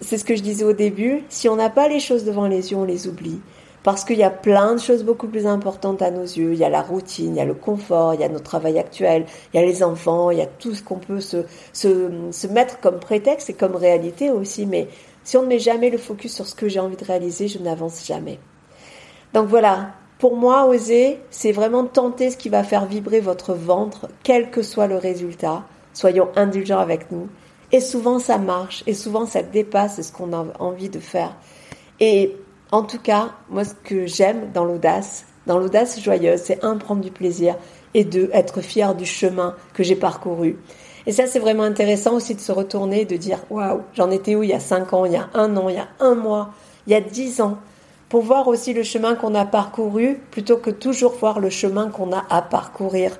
c'est 0.00 0.16
ce 0.16 0.24
que 0.24 0.34
je 0.34 0.42
disais 0.42 0.64
au 0.64 0.72
début, 0.72 1.24
si 1.28 1.48
on 1.48 1.56
n'a 1.56 1.68
pas 1.68 1.88
les 1.88 2.00
choses 2.00 2.24
devant 2.24 2.46
les 2.46 2.70
yeux, 2.70 2.78
on 2.78 2.84
les 2.84 3.06
oublie. 3.06 3.40
Parce 3.82 4.04
qu'il 4.04 4.16
y 4.16 4.22
a 4.22 4.30
plein 4.30 4.74
de 4.74 4.80
choses 4.80 5.02
beaucoup 5.02 5.26
plus 5.26 5.46
importantes 5.46 6.02
à 6.02 6.10
nos 6.10 6.22
yeux. 6.22 6.52
Il 6.52 6.58
y 6.58 6.64
a 6.64 6.68
la 6.68 6.82
routine, 6.82 7.34
il 7.34 7.38
y 7.38 7.40
a 7.40 7.44
le 7.44 7.54
confort, 7.54 8.14
il 8.14 8.20
y 8.20 8.24
a 8.24 8.28
notre 8.28 8.44
travail 8.44 8.78
actuel, 8.78 9.26
il 9.52 9.60
y 9.60 9.62
a 9.62 9.66
les 9.66 9.82
enfants, 9.82 10.30
il 10.30 10.38
y 10.38 10.42
a 10.42 10.46
tout 10.46 10.74
ce 10.74 10.82
qu'on 10.82 10.98
peut 10.98 11.20
se, 11.20 11.44
se, 11.72 12.10
se 12.30 12.46
mettre 12.46 12.78
comme 12.80 13.00
prétexte 13.00 13.50
et 13.50 13.54
comme 13.54 13.74
réalité 13.74 14.30
aussi. 14.30 14.66
Mais 14.66 14.88
si 15.24 15.36
on 15.36 15.42
ne 15.42 15.48
met 15.48 15.58
jamais 15.58 15.90
le 15.90 15.98
focus 15.98 16.34
sur 16.34 16.46
ce 16.46 16.54
que 16.54 16.68
j'ai 16.68 16.80
envie 16.80 16.96
de 16.96 17.04
réaliser, 17.04 17.48
je 17.48 17.58
n'avance 17.58 18.06
jamais. 18.06 18.38
Donc 19.34 19.48
voilà, 19.48 19.90
pour 20.18 20.36
moi, 20.36 20.66
oser, 20.66 21.18
c'est 21.30 21.50
vraiment 21.50 21.84
tenter 21.84 22.30
ce 22.30 22.36
qui 22.36 22.48
va 22.48 22.62
faire 22.62 22.86
vibrer 22.86 23.18
votre 23.18 23.54
ventre, 23.54 24.08
quel 24.22 24.50
que 24.50 24.62
soit 24.62 24.86
le 24.86 24.96
résultat. 24.96 25.64
Soyons 25.94 26.28
indulgents 26.36 26.78
avec 26.78 27.10
nous. 27.10 27.28
Et 27.72 27.80
souvent, 27.80 28.18
ça 28.18 28.38
marche, 28.38 28.84
et 28.86 28.94
souvent, 28.94 29.26
ça 29.26 29.42
dépasse 29.42 30.00
ce 30.00 30.12
qu'on 30.12 30.32
a 30.32 30.44
envie 30.58 30.90
de 30.90 31.00
faire. 31.00 31.34
Et 31.98 32.36
en 32.72 32.82
tout 32.82 32.98
cas, 32.98 33.32
moi, 33.50 33.64
ce 33.64 33.74
que 33.74 34.06
j'aime 34.06 34.50
dans 34.52 34.64
l'audace, 34.64 35.26
dans 35.46 35.58
l'audace 35.58 36.00
joyeuse, 36.00 36.40
c'est 36.40 36.64
un, 36.64 36.78
prendre 36.78 37.02
du 37.02 37.10
plaisir 37.10 37.54
et 37.94 38.04
deux, 38.04 38.30
être 38.32 38.62
fier 38.62 38.94
du 38.94 39.04
chemin 39.04 39.54
que 39.74 39.82
j'ai 39.82 39.94
parcouru. 39.94 40.58
Et 41.06 41.12
ça, 41.12 41.26
c'est 41.26 41.38
vraiment 41.38 41.64
intéressant 41.64 42.14
aussi 42.14 42.34
de 42.34 42.40
se 42.40 42.50
retourner 42.50 43.02
et 43.02 43.04
de 43.04 43.16
dire, 43.16 43.38
waouh, 43.50 43.82
j'en 43.94 44.10
étais 44.10 44.34
où 44.36 44.42
il 44.42 44.50
y 44.50 44.54
a 44.54 44.60
cinq 44.60 44.94
ans, 44.94 45.04
il 45.04 45.12
y 45.12 45.16
a 45.16 45.28
un 45.34 45.54
an, 45.56 45.68
il 45.68 45.74
y 45.74 45.78
a 45.78 45.88
un 46.00 46.14
mois, 46.14 46.54
il 46.86 46.92
y 46.92 46.96
a 46.96 47.00
dix 47.00 47.42
ans, 47.42 47.58
pour 48.08 48.22
voir 48.22 48.48
aussi 48.48 48.72
le 48.72 48.82
chemin 48.82 49.16
qu'on 49.16 49.34
a 49.34 49.44
parcouru 49.44 50.18
plutôt 50.30 50.56
que 50.56 50.70
toujours 50.70 51.12
voir 51.12 51.40
le 51.40 51.50
chemin 51.50 51.88
qu'on 51.88 52.12
a 52.12 52.24
à 52.30 52.40
parcourir. 52.40 53.18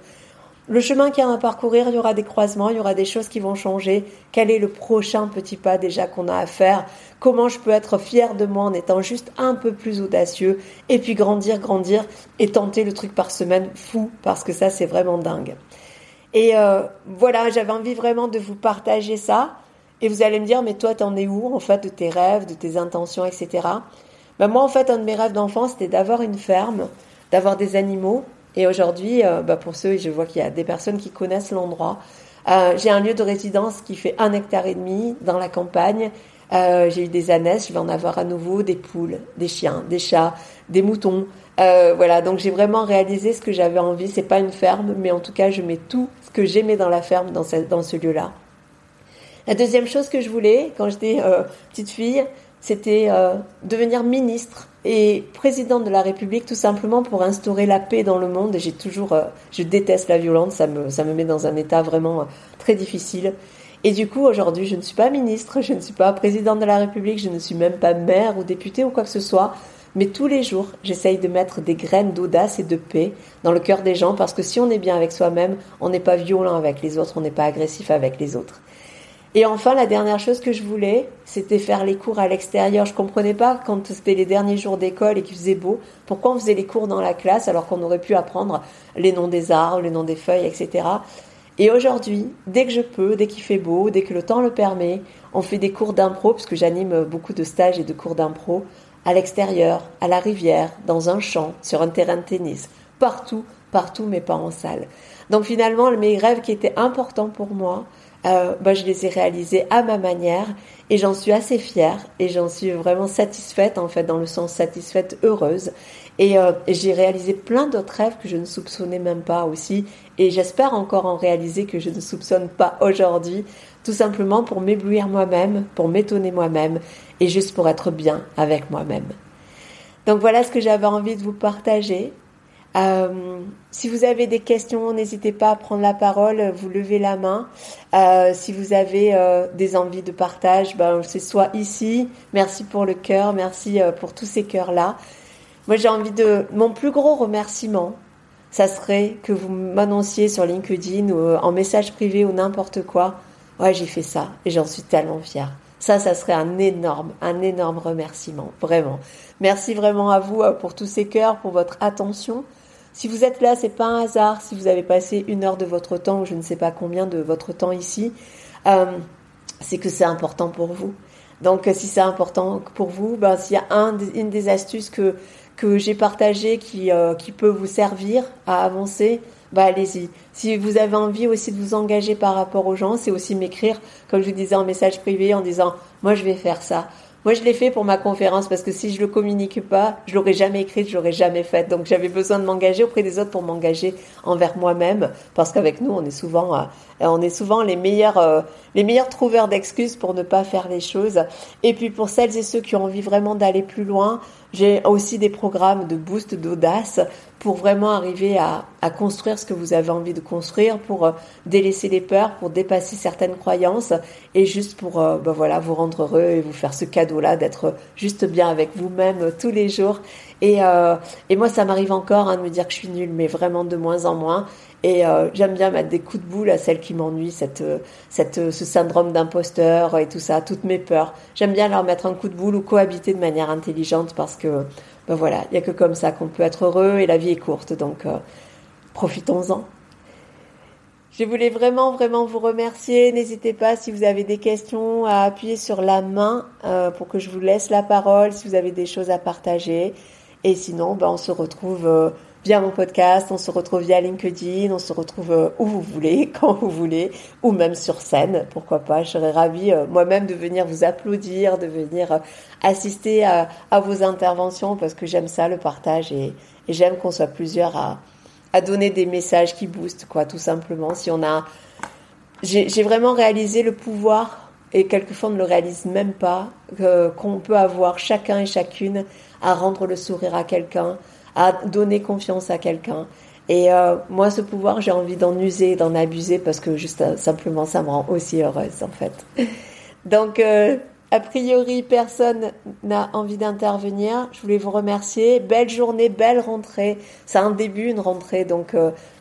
Le 0.69 0.81
chemin 0.81 1.11
qu'il 1.11 1.25
y 1.25 1.27
a 1.27 1.31
à 1.31 1.39
parcourir, 1.39 1.89
il 1.89 1.95
y 1.97 1.99
aura 1.99 2.15
des 2.15 2.23
croisements, 2.23 2.71
il 2.71 2.77
y 2.77 2.81
aura 2.81 2.95
des 2.95 3.05
choses 3.05 3.29
qui 3.29 3.41
vont 3.41 3.57
changer. 3.57 4.05
Quel 4.31 4.49
est 4.49 4.61
le 4.61 4.69
prochain 4.69 5.27
petit 5.27 5.57
pas 5.57 5.77
déjà 5.77 6.07
qu'on 6.07 6.29
a 6.29 6.37
à 6.37 6.47
faire? 6.47 6.87
Comment 7.19 7.49
je 7.49 7.59
peux 7.59 7.71
être 7.71 7.99
fier 7.99 8.37
de 8.37 8.47
moi 8.47 8.65
en 8.65 8.73
étant 8.73 9.03
juste 9.03 9.33
un 9.39 9.57
peu 9.57 9.73
plus 9.73 10.01
audacieux 10.01 10.61
Et 10.89 11.01
puis 11.01 11.15
grandir, 11.15 11.59
grandir 11.59 12.05
et 12.39 12.53
tenter 12.53 12.85
le 12.85 12.93
truc 12.93 13.13
par 13.13 13.33
semaine 13.33 13.71
fou? 13.75 14.11
Parce 14.23 14.45
que 14.45 14.53
ça 14.53 14.71
c'est 14.71 14.87
vraiment 14.87 15.19
dingue. 15.19 15.57
Et 16.33 16.57
euh, 16.57 16.83
voilà, 17.07 17.51
j'avais 17.51 17.73
envie 17.73 17.95
vraiment 17.95 18.29
de 18.29 18.39
vous 18.39 18.55
partager 18.55 19.17
ça. 19.17 19.57
Et 20.01 20.09
vous 20.09 20.23
allez 20.23 20.39
me 20.39 20.47
dire, 20.47 20.63
mais 20.63 20.75
toi, 20.75 20.95
t'en 20.95 21.17
es 21.17 21.27
où 21.27 21.55
en 21.55 21.61
fait 21.61 21.83
de 21.83 21.89
tes 21.89 22.09
rêves, 22.09 22.47
de 22.47 22.55
tes 22.55 22.77
intentions, 22.77 23.25
etc. 23.25 23.69
Ben 24.39 24.49
moi, 24.49 24.63
en 24.63 24.69
fait, 24.69 24.91
un 24.91 24.99
de 24.99 25.05
mes 25.05 25.15
rêves 25.15 25.33
d'enfant, 25.33 25.69
c'était 25.69 25.89
d'avoir 25.89 26.23
une 26.23 26.39
ferme, 26.39 26.89
d'avoir 27.33 27.57
des 27.57 27.77
animaux 27.77 28.25
et 28.57 28.67
aujourd'hui, 28.67 29.25
euh, 29.25 29.43
bah 29.43 29.57
pour 29.57 29.77
ceux, 29.77 29.97
je 29.97 30.11
vois 30.11 30.27
qu'il 30.27 30.43
y 30.43 30.45
a 30.45 30.51
des 30.51 30.65
personnes 30.65 30.99
qui 30.99 31.11
connaissent 31.11 31.51
l'endroit. 31.53 31.99
Euh, 32.49 32.77
j'ai 32.77 32.91
un 32.91 33.01
lieu 33.01 33.15
de 33.15 33.23
résidence 33.23 33.81
qui 33.83 33.95
fait 33.95 34.15
un 34.19 34.33
hectare 34.33 34.67
et 34.67 34.75
demi 34.75 35.17
dans 35.21 35.39
la 35.39 35.49
campagne. 35.49 36.11
Euh, 36.53 36.91
j'ai 36.91 37.05
eu 37.05 37.09
des 37.09 37.31
ânesses, 37.31 37.69
je 37.69 37.73
vais 37.73 37.79
en 37.79 37.89
avoir 37.89 38.19
à 38.19 38.25
nouveau, 38.25 38.63
des 38.63 38.75
poules, 38.75 39.19
des 39.39 39.49
chiens, 39.49 39.85
des 39.89 39.99
chats, 39.99 40.35
des 40.69 40.83
moutons. 40.83 41.27
Euh, 41.61 41.95
voilà, 41.97 42.21
donc 42.21 42.41
j'ai 42.41 42.51
vraiment 42.51 42.85
réalisé 42.85 43.33
ce 43.33 43.41
que 43.41 43.53
j'avais 43.53 43.79
envie. 43.79 44.09
C'est 44.09 44.23
pas 44.23 44.39
une 44.39 44.53
ferme, 44.53 44.95
mais 44.99 45.11
en 45.11 45.21
tout 45.21 45.33
cas, 45.33 45.51
je 45.51 45.63
mets 45.63 45.79
tout 45.79 46.11
ce 46.21 46.31
que 46.31 46.45
j'aimais 46.45 46.77
dans 46.77 46.91
la 46.91 47.01
ferme 47.01 47.31
dans 47.31 47.45
ce, 47.45 47.57
dans 47.57 47.83
ce 47.83 47.97
lieu-là. 47.97 48.33
La 49.47 49.55
deuxième 49.55 49.87
chose 49.87 50.09
que 50.09 50.21
je 50.21 50.29
voulais, 50.29 50.73
quand 50.77 50.91
j'étais 50.91 51.19
euh, 51.21 51.43
petite 51.71 51.91
fille, 51.91 52.25
c'était 52.61 53.09
devenir 53.65 54.05
ministre 54.05 54.69
et 54.85 55.25
président 55.35 55.81
de 55.81 55.91
la 55.91 56.03
République 56.03 56.47
tout 56.47 56.55
simplement 56.55 57.03
pour 57.03 57.23
instaurer 57.23 57.67
la 57.67 57.81
paix 57.81 58.03
dans 58.03 58.19
le 58.19 58.29
monde. 58.29 58.55
Et 58.55 58.59
j'ai 58.59 58.73
toujours, 58.73 59.13
euh, 59.13 59.25
je 59.53 59.63
déteste 59.63 60.09
la 60.09 60.19
violence, 60.19 60.55
ça 60.55 60.67
me, 60.67 60.91
ça 60.91 61.05
me 61.05 61.15
met 61.15 61.25
dans 61.25 61.47
un 61.47 61.57
état 61.57 61.83
vraiment 61.83 62.23
euh, 62.23 62.25
très 62.59 62.75
difficile. 62.75 63.35
Et 63.85 63.93
du 63.93 64.09
coup, 64.09 64.25
aujourd'hui, 64.25 64.67
je 64.67 64.77
ne 64.77 64.81
suis 64.81 64.95
pas 64.95 65.11
ministre, 65.11 65.61
je 65.61 65.73
ne 65.73 65.81
suis 65.81 65.93
pas 65.93 66.13
président 66.13 66.57
de 66.57 66.65
la 66.65 66.79
République, 66.79 67.19
je 67.19 67.29
ne 67.29 67.39
suis 67.39 67.55
même 67.55 67.75
pas 67.75 67.95
maire 67.95 68.39
ou 68.39 68.45
député 68.45 68.85
ou 68.85 68.91
quoi 68.91 69.03
que 69.03 69.09
ce 69.09 69.21
soit. 69.21 69.55
Mais 69.95 70.07
tous 70.07 70.27
les 70.27 70.43
jours, 70.43 70.69
j'essaye 70.83 71.19
de 71.19 71.29
mettre 71.29 71.61
des 71.61 71.75
graines 71.75 72.13
d'audace 72.13 72.59
et 72.59 72.63
de 72.63 72.77
paix 72.77 73.13
dans 73.43 73.53
le 73.53 73.61
cœur 73.61 73.83
des 73.83 73.95
gens 73.95 74.15
parce 74.15 74.33
que 74.33 74.43
si 74.43 74.59
on 74.59 74.71
est 74.71 74.79
bien 74.79 74.97
avec 74.97 75.13
soi-même, 75.13 75.57
on 75.81 75.91
n'est 75.91 76.01
pas 76.01 76.17
violent 76.17 76.57
avec 76.57 76.81
les 76.81 76.97
autres, 76.97 77.15
on 77.17 77.21
n'est 77.21 77.31
pas 77.31 77.45
agressif 77.45 77.91
avec 77.91 78.19
les 78.19 78.35
autres. 78.37 78.63
Et 79.35 79.47
enfin, 79.47 79.75
la 79.75 79.87
dernière 79.87 80.19
chose 80.19 80.41
que 80.41 80.53
je 80.53 80.63
voulais, 80.63 81.09
c'était 81.25 81.59
faire 81.59 81.87
les 81.87 81.97
cours 81.97 82.19
à 82.19 82.29
l'extérieur. 82.29 82.85
Je 82.85 82.93
comprenais 82.93 83.33
pas 83.33 83.59
quand 83.65 83.87
c'était 83.87 84.15
les 84.15 84.27
derniers 84.27 84.59
jours 84.59 84.77
d'école 84.77 85.17
et 85.17 85.23
qu'il 85.23 85.37
faisait 85.37 85.55
beau, 85.55 85.81
pourquoi 86.05 86.33
on 86.33 86.39
faisait 86.39 86.53
les 86.53 86.67
cours 86.67 86.87
dans 86.87 87.01
la 87.01 87.15
classe 87.15 87.49
alors 87.49 87.67
qu'on 87.67 87.81
aurait 87.83 88.01
pu 88.01 88.15
apprendre 88.15 88.63
les 88.95 89.11
noms 89.11 89.29
des 89.29 89.51
arbres, 89.51 89.81
les 89.81 89.91
noms 89.91 90.05
des 90.05 90.17
feuilles, 90.17 90.47
etc. 90.47 90.85
Et 91.59 91.71
aujourd'hui, 91.71 92.27
dès 92.47 92.67
que 92.67 92.73
je 92.73 92.83
peux, 92.83 93.17
dès 93.17 93.27
qu'il 93.27 93.43
fait 93.43 93.59
beau, 93.59 93.89
dès 93.89 94.03
que 94.03 94.13
le 94.13 94.23
temps 94.23 94.43
le 94.43 94.51
permet, 94.51 95.01
on 95.33 95.41
fait 95.41 95.59
des 95.59 95.73
cours 95.73 95.95
d'impro, 95.95 96.33
parce 96.33 96.47
que 96.47 96.57
j'anime 96.57 97.05
beaucoup 97.05 97.33
de 97.33 97.45
stages 97.45 97.79
et 97.79 97.85
de 97.85 97.93
cours 97.95 98.15
d'impro, 98.15 98.65
à 99.07 99.15
l'extérieur, 99.15 99.83
à 100.03 100.09
la 100.09 100.19
rivière, 100.19 100.73
dans 100.87 101.09
un 101.09 101.21
champ, 101.21 101.55
sur 101.63 101.81
un 101.81 101.89
terrain 101.89 102.17
de 102.17 102.23
tennis, 102.23 102.69
partout, 102.99 103.45
partout, 103.71 104.05
mais 104.07 104.21
pas 104.21 104.35
en 104.35 104.51
salle. 104.51 104.89
Donc 105.31 105.45
finalement, 105.45 105.91
mes 105.91 106.19
rêves 106.19 106.43
qui 106.43 106.53
étaient 106.53 106.75
importants 106.77 107.29
pour 107.29 107.49
moi, 107.49 107.85
euh, 108.25 108.55
je 108.65 108.85
les 108.85 109.07
ai 109.07 109.09
réalisés 109.09 109.65
à 109.71 109.83
ma 109.83 109.99
manière 109.99 110.47
et 110.91 110.99
j'en 110.99 111.15
suis 111.15 111.33
assez 111.33 111.59
fière 111.59 111.99
et 112.19 112.29
j'en 112.29 112.49
suis 112.49 112.71
vraiment 112.71 113.09
satisfaite 113.09 113.79
en 113.79 113.89
fait 113.89 114.05
dans 114.05 114.19
le 114.19 114.27
sens 114.27 114.53
satisfaite 114.53 115.19
heureuse. 115.23 115.73
Et, 116.19 116.39
euh, 116.39 116.53
et 116.67 116.75
j'ai 116.75 116.93
réalisé 116.93 117.33
plein 117.33 117.67
d'autres 117.67 117.95
rêves 117.95 118.17
que 118.23 118.29
je 118.29 118.37
ne 118.37 118.45
soupçonnais 118.45 118.99
même 118.99 119.23
pas 119.23 119.45
aussi 119.45 119.87
et 120.19 120.31
j'espère 120.31 120.75
encore 120.75 121.07
en 121.07 121.17
réaliser 121.17 121.65
que 121.65 121.79
je 121.79 121.91
ne 121.91 122.01
soupçonne 122.01 122.49
pas 122.49 122.77
aujourd'hui 122.81 123.45
tout 123.83 123.95
simplement 123.95 124.45
pour 124.45 124.61
m'éblouir 124.61 125.09
moi-même 125.09 125.65
pour 125.75 125.89
m'étonner 125.89 126.31
moi-même 126.31 126.81
et 127.19 127.29
juste 127.29 127.55
pour 127.55 127.69
être 127.69 127.91
bien 127.91 128.25
avec 128.37 128.71
moi-même. 128.71 129.07
Donc 130.07 130.21
voilà 130.21 130.45
ce 130.45 130.51
que 130.51 130.61
j'avais 130.61 130.87
envie 130.87 131.17
de 131.17 131.23
vous 131.23 131.33
partager 131.33 132.13
euh, 132.75 133.41
si 133.71 133.89
vous 133.89 134.05
avez 134.05 134.27
des 134.27 134.39
questions, 134.39 134.93
n'hésitez 134.93 135.33
pas 135.33 135.51
à 135.51 135.57
prendre 135.57 135.83
la 135.83 135.95
parole, 135.95 136.53
vous 136.55 136.69
levez 136.69 136.99
la 136.99 137.17
main. 137.17 137.49
Euh, 137.95 138.33
si 138.35 138.53
vous 138.53 138.73
avez 138.73 139.15
euh, 139.15 139.47
des 139.55 139.77
envies 139.77 140.03
de 140.03 140.13
partage, 140.13 140.77
ben, 140.77 141.03
c'est 141.03 141.21
soit 141.21 141.51
ici. 141.55 142.09
Merci 142.33 142.65
pour 142.65 142.87
le 142.87 142.95
cœur, 142.95 143.33
merci 143.33 143.81
euh, 143.81 143.93
pour 143.93 144.15
tous 144.15 144.27
ces 144.27 144.45
cœurs-là. 144.45 144.97
Moi, 145.69 145.77
j'ai 145.77 145.89
envie 145.89 146.11
de... 146.13 146.47
Mon 146.53 146.71
plus 146.71 146.91
gros 146.91 147.15
remerciement, 147.15 147.95
ça 148.51 148.69
serait 148.69 149.17
que 149.23 149.33
vous 149.33 149.49
m'annonciez 149.49 150.29
sur 150.29 150.47
LinkedIn 150.47 151.11
ou 151.11 151.19
euh, 151.19 151.39
en 151.39 151.53
message 151.53 151.93
privé 151.93 152.25
ou 152.25 152.33
n'importe 152.33 152.83
quoi. 152.85 153.17
Ouais, 153.61 153.75
j'ai 153.75 153.87
fait 153.87 154.03
ça 154.03 154.29
et 154.45 154.51
j'en 154.51 154.65
suis 154.65 154.83
tellement 154.83 155.21
fière. 155.21 155.53
Ça, 155.79 155.99
ça 155.99 156.15
serait 156.15 156.33
un 156.33 156.59
énorme, 156.59 157.13
un 157.21 157.43
énorme 157.43 157.79
remerciement, 157.79 158.53
vraiment. 158.61 158.99
Merci 159.41 159.75
vraiment 159.75 160.11
à 160.11 160.21
vous 160.21 160.43
pour 160.61 160.75
tous 160.75 160.87
ces 160.87 161.07
cœurs, 161.07 161.39
pour 161.39 161.51
votre 161.51 161.77
attention. 161.81 162.45
Si 162.93 163.09
vous 163.09 163.25
êtes 163.25 163.41
là, 163.41 163.57
c'est 163.57 163.71
pas 163.71 163.87
un 163.87 164.05
hasard. 164.05 164.41
Si 164.43 164.55
vous 164.55 164.67
avez 164.67 164.83
passé 164.83 165.25
une 165.29 165.45
heure 165.45 165.57
de 165.57 165.65
votre 165.65 165.97
temps 165.97 166.21
ou 166.23 166.25
je 166.25 166.35
ne 166.35 166.43
sais 166.43 166.57
pas 166.57 166.71
combien 166.71 167.07
de 167.07 167.19
votre 167.19 167.53
temps 167.53 167.73
ici, 167.73 168.13
euh, 168.67 168.87
c'est 169.61 169.79
que 169.79 169.89
c'est 169.89 170.05
important 170.05 170.49
pour 170.49 170.73
vous. 170.73 170.95
Donc, 171.41 171.69
si 171.73 171.87
c'est 171.87 172.01
important 172.01 172.63
pour 172.75 172.89
vous, 172.89 173.17
ben, 173.17 173.37
s'il 173.37 173.55
y 173.55 173.59
a 173.59 173.65
un, 173.71 173.99
une 174.15 174.31
des 174.31 174.49
astuces 174.49 174.91
que, 174.91 175.15
j'ai 175.79 175.95
partagées 175.95 176.59
qui, 176.59 176.91
qui 177.19 177.31
peut 177.31 177.49
vous 177.49 177.67
servir 177.67 178.25
à 178.49 178.65
avancer, 178.65 179.21
bah 179.53 179.65
allez-y. 179.65 180.09
Si 180.33 180.57
vous 180.57 180.79
avez 180.79 180.97
envie 180.97 181.27
aussi 181.27 181.53
de 181.53 181.61
vous 181.61 181.75
engager 181.75 182.15
par 182.15 182.35
rapport 182.35 182.67
aux 182.67 182.75
gens, 182.75 182.97
c'est 182.97 183.11
aussi 183.11 183.35
m'écrire, 183.35 183.81
comme 184.11 184.23
je 184.23 184.31
vous 184.31 184.35
disais 184.35 184.55
en 184.55 184.65
message 184.65 185.01
privé, 185.01 185.35
en 185.35 185.43
disant 185.43 185.75
moi 186.03 186.15
je 186.15 186.25
vais 186.25 186.35
faire 186.35 186.63
ça. 186.63 186.89
Moi, 187.25 187.35
je 187.35 187.45
l'ai 187.45 187.55
fait 187.55 187.71
pour 187.71 187.85
ma 187.85 187.99
conférence 187.99 188.49
parce 188.49 188.63
que 188.63 188.73
si 188.73 188.93
je 188.93 189.01
le 189.01 189.07
communique 189.07 189.61
pas, 189.61 189.99
je 190.07 190.17
l'aurais 190.17 190.33
jamais 190.33 190.63
écrite, 190.63 190.89
je 190.89 190.97
l'aurais 190.97 191.13
jamais 191.13 191.45
faite. 191.45 191.69
Donc, 191.69 191.87
j'avais 191.87 192.09
besoin 192.09 192.41
de 192.41 192.45
m'engager 192.45 192.83
auprès 192.83 193.05
des 193.05 193.21
autres 193.21 193.31
pour 193.31 193.43
m'engager 193.43 193.95
envers 194.25 194.59
moi-même, 194.59 195.13
parce 195.35 195.53
qu'avec 195.53 195.81
nous, 195.81 195.93
on 195.93 196.05
est 196.05 196.11
souvent, 196.11 196.57
euh, 196.57 196.65
on 196.99 197.23
est 197.23 197.31
souvent 197.31 197.63
les 197.63 197.77
meilleurs, 197.77 198.19
euh, 198.19 198.43
les 198.75 198.83
meilleurs 198.83 199.09
trouveurs 199.09 199.47
d'excuses 199.47 199.95
pour 199.95 200.15
ne 200.15 200.23
pas 200.25 200.43
faire 200.43 200.69
les 200.69 200.81
choses. 200.81 201.23
Et 201.63 201.75
puis, 201.75 201.91
pour 201.91 202.09
celles 202.09 202.37
et 202.37 202.43
ceux 202.43 202.61
qui 202.61 202.75
ont 202.75 202.85
envie 202.85 203.03
vraiment 203.03 203.37
d'aller 203.37 203.63
plus 203.63 203.85
loin, 203.85 204.21
j'ai 204.53 204.83
aussi 204.85 205.19
des 205.19 205.31
programmes 205.31 205.87
de 205.87 205.95
boost 205.95 206.35
d'audace 206.35 206.99
pour 207.43 207.57
vraiment 207.57 207.91
arriver 207.91 208.39
à, 208.39 208.65
construire 208.91 209.37
ce 209.37 209.45
que 209.45 209.53
vous 209.53 209.73
avez 209.73 209.91
envie 209.91 210.15
de 210.15 210.21
construire, 210.21 210.79
pour 210.79 211.07
euh, 211.07 211.13
délaisser 211.45 211.89
les 211.89 212.01
peurs, 212.01 212.37
pour 212.37 212.51
dépasser 212.51 212.95
certaines 212.95 213.35
croyances 213.35 213.93
et 214.35 214.47
juste 214.47 214.77
pour 214.77 215.01
ben 215.01 215.33
voilà 215.33 215.59
vous 215.59 215.75
rendre 215.75 216.03
heureux 216.03 216.23
et 216.23 216.41
vous 216.41 216.53
faire 216.53 216.73
ce 216.73 216.85
cadeau-là 216.85 217.37
d'être 217.37 217.75
juste 217.97 218.25
bien 218.25 218.49
avec 218.49 218.71
vous-même 218.77 219.33
tous 219.39 219.51
les 219.51 219.69
jours. 219.69 220.01
Et, 220.43 220.63
euh, 220.63 220.97
et 221.29 221.37
moi, 221.37 221.49
ça 221.49 221.65
m'arrive 221.65 221.93
encore 221.93 222.29
hein, 222.29 222.37
de 222.37 222.43
me 222.43 222.51
dire 222.51 222.67
que 222.67 222.73
je 222.73 222.79
suis 222.79 222.89
nulle, 222.89 223.13
mais 223.13 223.29
vraiment 223.29 223.65
de 223.65 223.77
moins 223.77 224.05
en 224.07 224.17
moins. 224.17 224.47
Et 224.83 225.07
euh, 225.07 225.31
j'aime 225.33 225.55
bien 225.55 225.71
mettre 225.71 225.89
des 225.89 226.01
coups 226.01 226.23
de 226.23 226.29
boule 226.29 226.51
à 226.51 226.59
celles 226.59 226.81
qui 226.81 226.95
m'ennuient, 226.95 227.31
cette, 227.31 227.63
cette, 228.11 228.51
ce 228.51 228.65
syndrome 228.65 229.13
d'imposteur 229.13 229.97
et 229.97 230.09
tout 230.09 230.19
ça, 230.19 230.41
toutes 230.41 230.65
mes 230.65 230.81
peurs. 230.81 231.15
J'aime 231.37 231.53
bien 231.53 231.69
leur 231.69 231.85
mettre 231.85 232.07
un 232.07 232.15
coup 232.15 232.29
de 232.29 232.35
boule 232.35 232.57
ou 232.57 232.61
cohabiter 232.61 233.15
de 233.15 233.21
manière 233.21 233.51
intelligente 233.51 234.15
parce 234.15 234.35
que, 234.35 234.65
ben 235.07 235.15
voilà, 235.15 235.45
il 235.51 235.53
n'y 235.53 235.59
a 235.59 235.61
que 235.63 235.71
comme 235.71 235.95
ça 235.95 236.11
qu'on 236.11 236.27
peut 236.27 236.43
être 236.43 236.65
heureux 236.65 236.99
et 236.99 237.07
la 237.07 237.19
vie 237.19 237.31
est 237.31 237.37
courte, 237.37 237.73
donc 237.73 238.05
euh, 238.05 238.19
profitons-en. 238.95 239.65
Je 241.13 241.25
voulais 241.25 241.51
vraiment, 241.51 241.93
vraiment 241.93 242.25
vous 242.25 242.41
remercier. 242.41 243.13
N'hésitez 243.13 243.53
pas, 243.53 243.77
si 243.77 243.93
vous 243.93 244.03
avez 244.03 244.25
des 244.25 244.39
questions, 244.39 245.05
à 245.05 245.21
appuyer 245.25 245.57
sur 245.57 245.83
la 245.83 246.03
main 246.03 246.47
euh, 246.65 246.91
pour 246.91 247.07
que 247.07 247.21
je 247.21 247.31
vous 247.31 247.39
laisse 247.39 247.71
la 247.71 247.85
parole, 247.85 248.33
si 248.33 248.49
vous 248.49 248.57
avez 248.57 248.73
des 248.73 248.87
choses 248.87 249.11
à 249.11 249.19
partager. 249.19 249.93
Et 250.45 250.57
sinon, 250.57 250.95
ben, 250.95 251.09
on 251.09 251.17
se 251.17 251.31
retrouve 251.31 251.87
euh, 251.87 252.11
via 252.45 252.61
mon 252.61 252.71
podcast, 252.71 253.29
on 253.31 253.39
se 253.39 253.51
retrouve 253.53 253.83
via 253.83 254.01
LinkedIn, 254.01 254.73
on 254.73 254.79
se 254.81 254.93
retrouve 254.93 255.31
euh, 255.31 255.49
où 255.61 255.67
vous 255.67 255.81
voulez, 255.81 256.33
quand 256.41 256.55
vous 256.55 256.69
voulez, 256.69 257.13
ou 257.45 257.53
même 257.53 257.77
sur 257.77 258.01
scène, 258.01 258.47
pourquoi 258.51 258.81
pas. 258.81 259.05
Je 259.05 259.11
serais 259.11 259.31
ravie 259.31 259.73
euh, 259.73 259.87
moi-même 259.87 260.27
de 260.27 260.35
venir 260.35 260.67
vous 260.67 260.83
applaudir, 260.83 261.59
de 261.59 261.67
venir 261.67 262.21
assister 262.61 263.25
à, 263.25 263.49
vos 263.81 264.03
interventions 264.03 264.77
parce 264.77 264.95
que 264.95 265.07
j'aime 265.07 265.29
ça, 265.29 265.49
le 265.49 265.59
partage, 265.59 266.11
et, 266.11 266.35
j'aime 266.69 266.97
qu'on 266.97 267.13
soit 267.13 267.29
plusieurs 267.29 267.77
à 268.53 268.61
donner 268.61 268.91
des 268.91 269.07
messages 269.07 269.55
qui 269.55 269.67
boostent, 269.67 270.07
quoi, 270.07 270.25
tout 270.25 270.39
simplement. 270.39 270.95
Si 270.95 271.11
on 271.11 271.23
a, 271.23 271.45
j'ai 272.43 272.83
vraiment 272.83 273.15
réalisé 273.15 273.63
le 273.63 273.73
pouvoir 273.73 274.51
et 274.73 274.87
quelquefois 274.87 275.29
on 275.29 275.33
ne 275.33 275.39
le 275.39 275.45
réalise 275.45 275.85
même 275.85 276.13
pas 276.13 276.51
qu'on 277.17 277.39
peut 277.39 277.57
avoir 277.57 277.99
chacun 277.99 278.41
et 278.41 278.47
chacune 278.47 279.05
à 279.43 279.55
rendre 279.55 279.87
le 279.87 279.97
sourire 279.97 280.35
à 280.35 280.45
quelqu'un, 280.45 280.99
à 281.35 281.53
donner 281.67 282.01
confiance 282.01 282.51
à 282.51 282.59
quelqu'un. 282.59 283.07
Et 283.49 283.73
euh, 283.73 283.97
moi, 284.09 284.31
ce 284.31 284.41
pouvoir, 284.41 284.81
j'ai 284.81 284.93
envie 284.93 285.17
d'en 285.17 285.39
user, 285.39 285.77
d'en 285.77 285.95
abuser 285.95 286.39
parce 286.39 286.61
que 286.61 286.77
juste 286.77 287.01
euh, 287.01 287.17
simplement, 287.17 287.65
ça 287.65 287.83
me 287.83 287.89
rend 287.89 288.07
aussi 288.09 288.43
heureuse 288.43 288.83
en 288.83 288.89
fait. 288.89 289.13
Donc, 290.07 290.39
euh, 290.39 290.77
a 291.11 291.21
priori, 291.21 291.83
personne 291.83 292.53
n'a 292.83 293.11
envie 293.13 293.37
d'intervenir. 293.37 294.29
Je 294.33 294.41
voulais 294.41 294.59
vous 294.59 294.71
remercier. 294.71 295.41
Belle 295.41 295.69
journée, 295.69 296.09
belle 296.09 296.41
rentrée. 296.41 296.99
C'est 297.27 297.39
un 297.39 297.51
début, 297.51 297.91
une 297.91 298.01
rentrée, 298.01 298.47
donc 298.47 298.75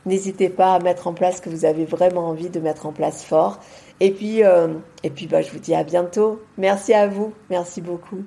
n'hésitez 0.05 0.47
pas 0.47 0.76
à 0.76 0.80
mettre 0.80 1.07
en 1.07 1.13
place 1.13 1.38
ce 1.38 1.41
que 1.41 1.49
vous 1.49 1.65
avez 1.65 1.84
vraiment 1.84 2.30
envie 2.30 2.49
de 2.49 2.61
mettre 2.61 2.86
en 2.86 2.93
place 2.93 3.26
fort. 3.26 3.59
Et 3.99 4.11
puis, 4.11 4.39
et 5.03 5.09
puis, 5.09 5.28
bah, 5.28 5.41
je 5.41 5.51
vous 5.51 5.59
dis 5.59 5.76
à 5.76 5.84
bientôt. 5.84 6.41
Merci 6.57 6.93
à 6.93 7.09
vous. 7.09 7.34
Merci 7.49 7.82
beaucoup. 7.82 8.19